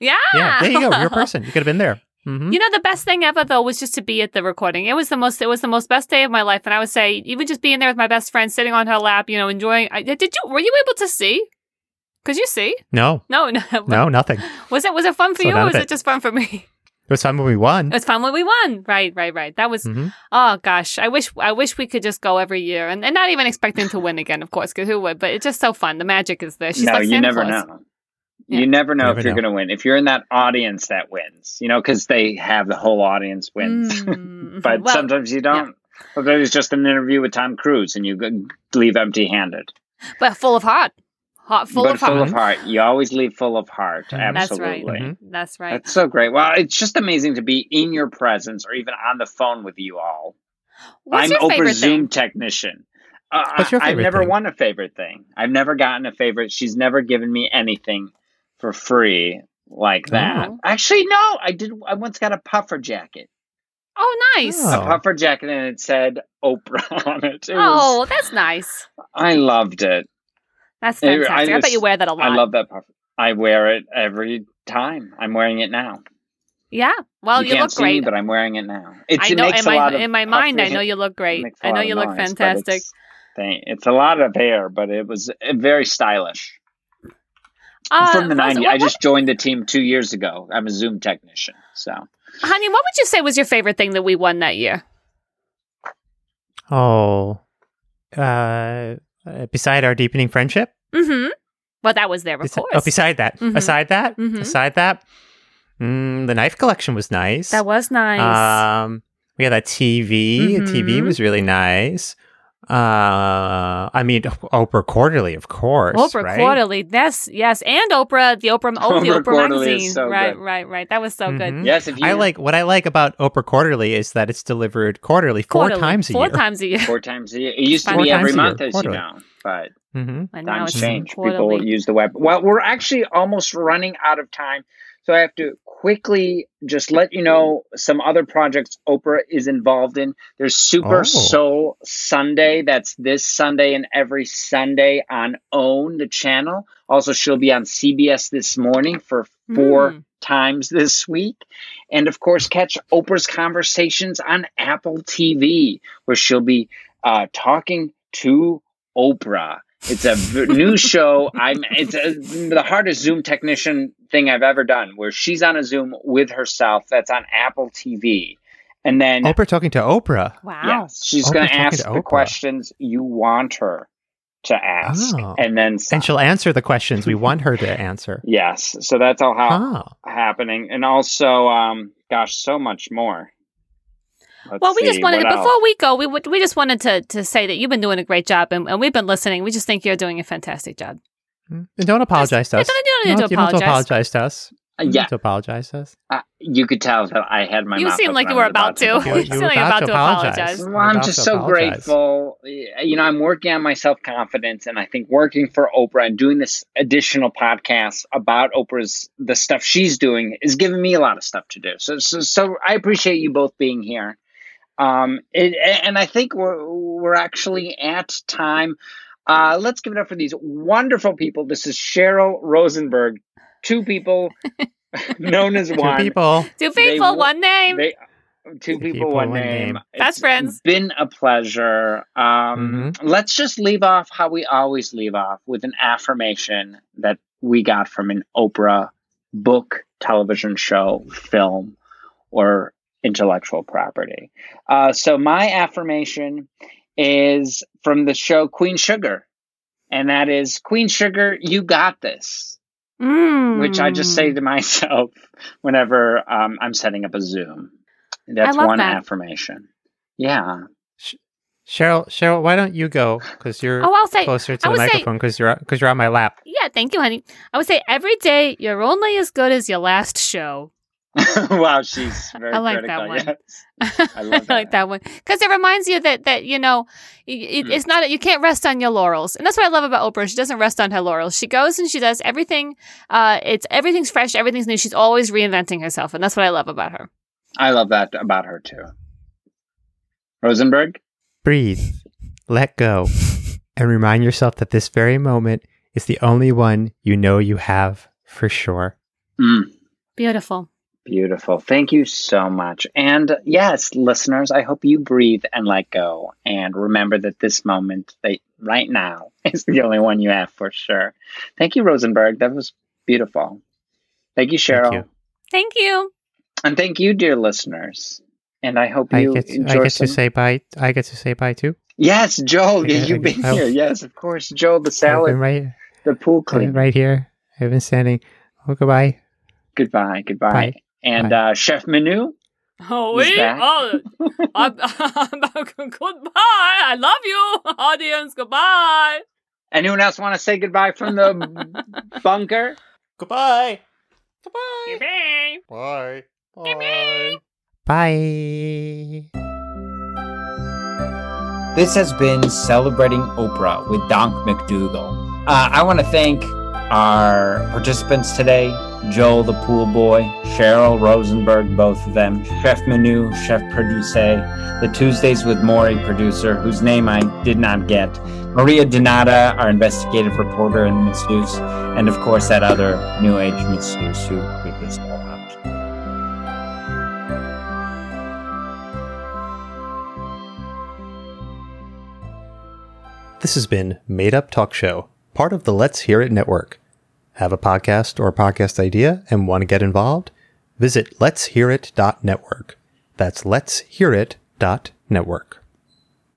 [0.00, 0.16] Yeah.
[0.34, 0.96] Yeah, there you go.
[0.96, 1.42] You're a person.
[1.42, 2.00] You could have been there.
[2.24, 4.86] Hmm You know, the best thing ever though was just to be at the recording.
[4.86, 5.40] It was the most.
[5.42, 7.60] It was the most best day of my life, and I would say even just
[7.62, 9.88] being there with my best friend, sitting on her lap, you know, enjoying.
[9.90, 10.50] I, did you?
[10.50, 11.46] Were you able to see?
[12.24, 12.76] Could you see?
[12.92, 13.62] No, No, no.
[13.86, 14.38] no, nothing.
[14.70, 15.82] Was it was it fun for So you, or was it.
[15.82, 15.88] it.
[15.88, 16.66] just fun for me?
[17.08, 17.86] It was fun when we won.
[17.86, 18.84] It was fun when we won.
[18.86, 19.56] Right, right, right.
[19.56, 19.84] That was.
[19.84, 20.12] Mhm.
[20.30, 23.30] Oh gosh, I wish I wish we could just go every year, and, and not
[23.30, 25.18] even expecting to win again, of course, because who would?
[25.18, 25.96] But it's just so fun.
[25.96, 26.72] The magic is there.
[26.74, 27.64] She's no, like you Santa never Claus.
[27.66, 27.80] know.
[28.48, 28.60] Yeah.
[28.60, 29.68] You never know You if you're going to win.
[29.70, 33.50] If you're in that audience that wins, you know, because they have the whole audience
[33.54, 34.02] wins.
[34.02, 35.76] Mm, but well, sometimes you don't.
[36.14, 39.68] Sometimes it's just an interview with Tom Cruise and you leave empty handed.
[40.18, 40.92] but full of heart,
[41.36, 42.12] Hot, full but of heart.
[42.14, 42.58] full of heart.
[42.64, 44.06] You always leave full of heart.
[44.10, 44.32] Mhm.
[44.34, 44.92] That's Absolutely.
[44.92, 45.02] right.
[45.02, 45.16] Mhm.
[45.30, 45.72] That's right.
[45.72, 46.32] That's so great.
[46.32, 49.74] Well, it's just amazing to be in your presence or even on the phone with
[49.78, 50.34] you all.
[51.04, 52.08] What's I'm your Oprah's favorite Zoom thing?
[52.08, 52.84] technician.
[53.30, 54.28] Uh, What's your I- I've never thing?
[54.28, 55.26] won a favorite thing.
[55.36, 56.50] I've never gotten a favorite.
[56.50, 58.08] She's never given me anything
[58.60, 60.48] for free like that.
[60.50, 60.58] Oh.
[60.64, 61.38] Actually, no.
[61.42, 61.72] I did.
[61.86, 63.28] I once got a puffer jacket.
[63.96, 64.56] Oh, nice.
[64.64, 64.80] Oh.
[64.80, 67.48] A puffer jacket, and it said Oprah on it.
[67.48, 68.86] It Oh, was, that's nice.
[69.14, 70.06] I loved it.
[70.80, 71.54] That's I- I fantastic.
[71.54, 72.24] I, bet you wear that a lot.
[72.30, 72.86] I love that puffer.
[73.18, 75.12] I wear it every time.
[75.18, 75.98] I'm wearing it now.
[76.70, 76.92] Yeah.
[77.22, 77.94] Well, you, can't look see great.
[77.94, 78.92] me, but I'm wearing it now.
[79.08, 80.80] It's, I it know makes in a my lot of in my mind, I know
[80.80, 81.44] you look great.
[81.62, 82.76] I know you look noise, fantastic.
[82.76, 82.92] It's,
[83.38, 86.58] it's a lot of hair, but it was uh, very stylish.
[87.90, 88.58] Uh, From the 90s.
[88.60, 90.48] what- I just joined the team two years ago.
[90.52, 91.54] I'm a Zoom technician.
[91.74, 91.92] So
[92.42, 94.82] honey, what would you say was your favorite thing that we won that year?
[96.70, 97.40] Oh,
[98.16, 98.20] uh,
[99.26, 100.72] uh, beside our deepening friendship.
[100.94, 101.28] Mm-hmm.
[101.82, 102.70] Well, that was there, of Besi- course.
[102.74, 103.56] oh, beside that, Mhm.
[103.56, 104.40] aside that, Mhm.
[104.40, 105.02] aside that,
[105.80, 107.50] mm, the knife collection was nice.
[107.50, 108.20] that was nice.
[108.20, 109.02] Um,
[109.38, 110.58] we had that TV.
[110.58, 112.16] The TV was really nice.
[112.70, 115.96] Uh, I mean, Oprah Quarterly, of course.
[115.96, 116.38] Oprah right?
[116.38, 120.34] Quarterly, yes, yes, and Oprah, the Oprah, oh, the Oprah Oprah Quarterly magazine, so right,
[120.34, 120.42] good.
[120.42, 120.88] right, right.
[120.90, 121.54] That was so good.
[121.54, 121.64] Mhm.
[121.64, 125.00] yes, if you I like what I like about Oprah Quarterly is that it's delivered
[125.00, 126.30] quarterly, four times a four year.
[126.30, 126.78] times a year.
[126.80, 127.52] four times a year.
[127.56, 128.96] It used to Four be every times a year, month, as quarterly.
[128.96, 131.10] you know, but hmm And now times it's change.
[131.10, 132.10] People use the web.
[132.14, 134.64] Well, we're actually almost running out of time.
[135.04, 139.96] So I have to quickly just let you know some other projects Oprah is involved
[139.96, 140.12] in.
[140.36, 141.02] There's Super Oh.
[141.04, 142.62] Soul Sunday.
[142.62, 146.66] That's this Sunday and every Sunday on OWN, the channel.
[146.88, 149.24] Also, she'll be on CBS this morning for
[149.54, 150.04] four Mm.
[150.20, 151.36] times this week.
[151.92, 156.68] And of course, catch Oprah's conversations on Apple TV, where she'll be
[157.04, 158.60] uh, talking to
[158.96, 159.60] Oprah.
[159.82, 161.30] It's a v- new show.
[161.34, 161.64] I'm.
[161.70, 165.94] It's a, the hardest Zoom technician thing I've ever done, where she's on a Zoom
[166.04, 166.84] with herself.
[166.90, 168.36] That's on Apple TV,
[168.84, 170.34] and then Oprah talking to Oprah.
[170.42, 170.62] Wow.
[170.82, 172.04] yes, she's going to ask the Oprah.
[172.04, 173.88] questions you want her
[174.44, 175.34] to ask, Oh.
[175.38, 178.20] and then And she'll answer the questions we want her to answer.
[178.24, 178.76] yes.
[178.80, 180.10] So that's all how Oh.
[180.10, 183.30] happening, and also, um, gosh, so much more.
[184.50, 185.44] Let's Well, we just wanted what to, else?
[185.46, 187.98] before we go, we would we just wanted to to say that you've been doing
[187.98, 189.42] a great job, and, and we've been listening.
[189.42, 190.98] We just think you're doing a fantastic job.
[191.50, 192.66] And don't apologize to You us.
[192.68, 193.62] don't, you don't You need don't, to you don't to apologize.
[193.62, 194.52] apologize to us.
[194.80, 195.96] Uh, yeah, to apologize to us.
[196.10, 197.78] uh, you could tell that I had my.
[197.78, 198.84] You mouth seem like you were about to.
[198.84, 200.34] You- You you seem were like about about to to apologize.
[200.60, 200.66] apologize.
[200.68, 201.70] Well, I'm just so apologize.
[201.72, 202.38] grateful.
[202.44, 206.16] You know, I'm working on my self confidence, and I think working for Oprah and
[206.16, 211.16] doing this additional podcast about Oprah's the stuff she's doing is giving me a lot
[211.16, 211.72] of stuff to do.
[211.78, 214.16] So, so, so I appreciate you both being here.
[214.78, 215.54] Um, it,
[215.84, 218.76] and I think we're we're actually at time.
[219.26, 221.44] Uh, let's give it up for these wonderful people.
[221.46, 223.20] This is Cheryl Rosenberg,
[223.62, 224.30] two people
[225.18, 226.02] known as Two one.
[226.02, 226.46] people.
[226.58, 227.76] Two people, wo- one name.
[227.76, 227.94] They,
[228.60, 229.74] two people, people, one one name.
[229.74, 229.78] name.
[229.98, 230.60] Best It's friends.
[230.62, 232.06] Been a pleasure.
[232.16, 237.62] Um, Let's just leave off how we always leave off with an affirmation that we
[237.62, 238.90] got from an Oprah
[239.32, 241.76] book, television show, film,
[242.30, 242.72] or
[243.02, 244.30] intellectual property.
[244.68, 246.48] Uh, so my affirmation
[246.96, 249.26] is from the show Queen Sugar,
[249.90, 252.54] and that is Queen Sugar, you got this
[253.00, 253.60] Mm.
[253.60, 255.10] which I just say to myself
[255.60, 257.70] whenever um, I'm setting up a Zoom.
[258.26, 258.96] That's love one that.
[258.96, 259.68] affirmation.
[260.16, 260.62] Yeah.
[261.64, 263.20] Cheryl, Cheryl, why don't you go?
[263.38, 264.24] Because you're Oh, I'll say.
[264.24, 266.40] closer to I the microphone because you're because you're on my lap.
[266.44, 267.22] Yeah, thank you, honey.
[267.52, 270.72] I would say every day you're only as good as your last show.
[271.50, 272.98] wow, she's very I like critical.
[272.98, 273.36] that one.
[273.80, 274.10] Yes.
[274.16, 274.70] I love like that.
[274.72, 276.86] that one because it reminds you that that you know
[277.26, 277.70] it, it- Mm.
[277.70, 280.28] it's not you can't rest on your laurels, and that's what I love about Oprah.
[280.28, 281.36] She doesn't rest on her laurels.
[281.36, 282.76] She goes and she does everything.
[283.10, 284.76] Uh, it's everything's fresh, everything's new.
[284.76, 287.10] She's always reinventing herself, and that's what I love about her.
[287.56, 288.84] I love that about her too.
[290.42, 291.00] Rosenberg?
[291.44, 291.80] Breathe,
[292.48, 293.06] let go,
[293.76, 295.62] and remind yourself that this very moment
[295.94, 298.96] is the only one you know you have for sure.
[299.40, 299.62] Mm,
[300.16, 300.68] Beautiful.
[301.08, 301.58] Beautiful.
[301.58, 302.86] Thank you so much.
[302.94, 306.34] And yes, listeners, I hope you breathe and let go.
[306.44, 310.70] And remember that this moment, that right now, is the only one you have for
[310.70, 311.14] sure.
[311.56, 312.40] Thank you, Rosenberg.
[312.40, 312.72] That was
[313.06, 313.60] beautiful.
[314.36, 314.92] Thank you, Cheryl.
[314.92, 315.04] you.
[315.50, 316.12] Thank you.
[316.62, 318.20] And thank you, dear listeners.
[318.62, 320.06] And I hope I you get, enjoy I get some...
[320.06, 320.60] to say bye.
[320.76, 321.74] I get to say bye too.
[321.96, 323.54] Yes, Joel, I get- you've been get- oh.
[323.54, 323.68] here.
[323.68, 324.48] Yes, of course.
[324.50, 325.66] Joel, the I've salad, been right,
[326.04, 326.72] the pool I've been cleaner.
[326.72, 327.30] right here.
[327.60, 328.20] I've been standing.
[328.66, 329.20] Oh, goodbye.
[329.74, 330.52] Goodbye, goodbye.
[330.52, 330.74] Bye.
[331.02, 331.50] And Bye.
[331.50, 332.32] uh, Chef Manu,
[332.90, 333.58] Oh, He's back.
[333.60, 334.00] oh,
[334.54, 335.40] I'm, I'm,
[335.90, 336.32] goodbye.
[336.34, 338.34] I love you, audience.
[338.34, 339.20] Goodbye.
[339.72, 341.34] Anyone else want to say goodbye from the
[342.22, 342.76] bunker?
[343.18, 343.80] Goodbye.
[344.44, 345.58] Goodbye.
[345.68, 346.24] Bye.
[346.54, 347.36] Bye.
[347.84, 349.30] Bye.
[351.76, 355.44] This has been Celebrating Oprah with Donk McDougal.
[355.46, 356.42] Uh, I want to thank
[356.90, 358.70] our participants today
[359.10, 360.22] Joel the pool boy,
[360.56, 366.82] Cheryl Rosenberg, both of them, Chef Manu, Chef Produce, the Tuesdays with Morrie producer, whose
[366.82, 368.22] name I did not get,
[368.54, 371.58] Maria Donata, our investigative reporter in Masseuse,
[371.96, 375.38] and of course that other New Age Masseuse who creeped us all out.
[383.40, 385.08] This has been Made Up Talk Show,
[385.38, 386.80] part of the Let's Hear It network.
[387.34, 390.32] Have a podcast or a podcast idea and want to get involved?
[390.80, 392.76] Visit letshearit.network.
[393.16, 395.64] That's letshearit.network.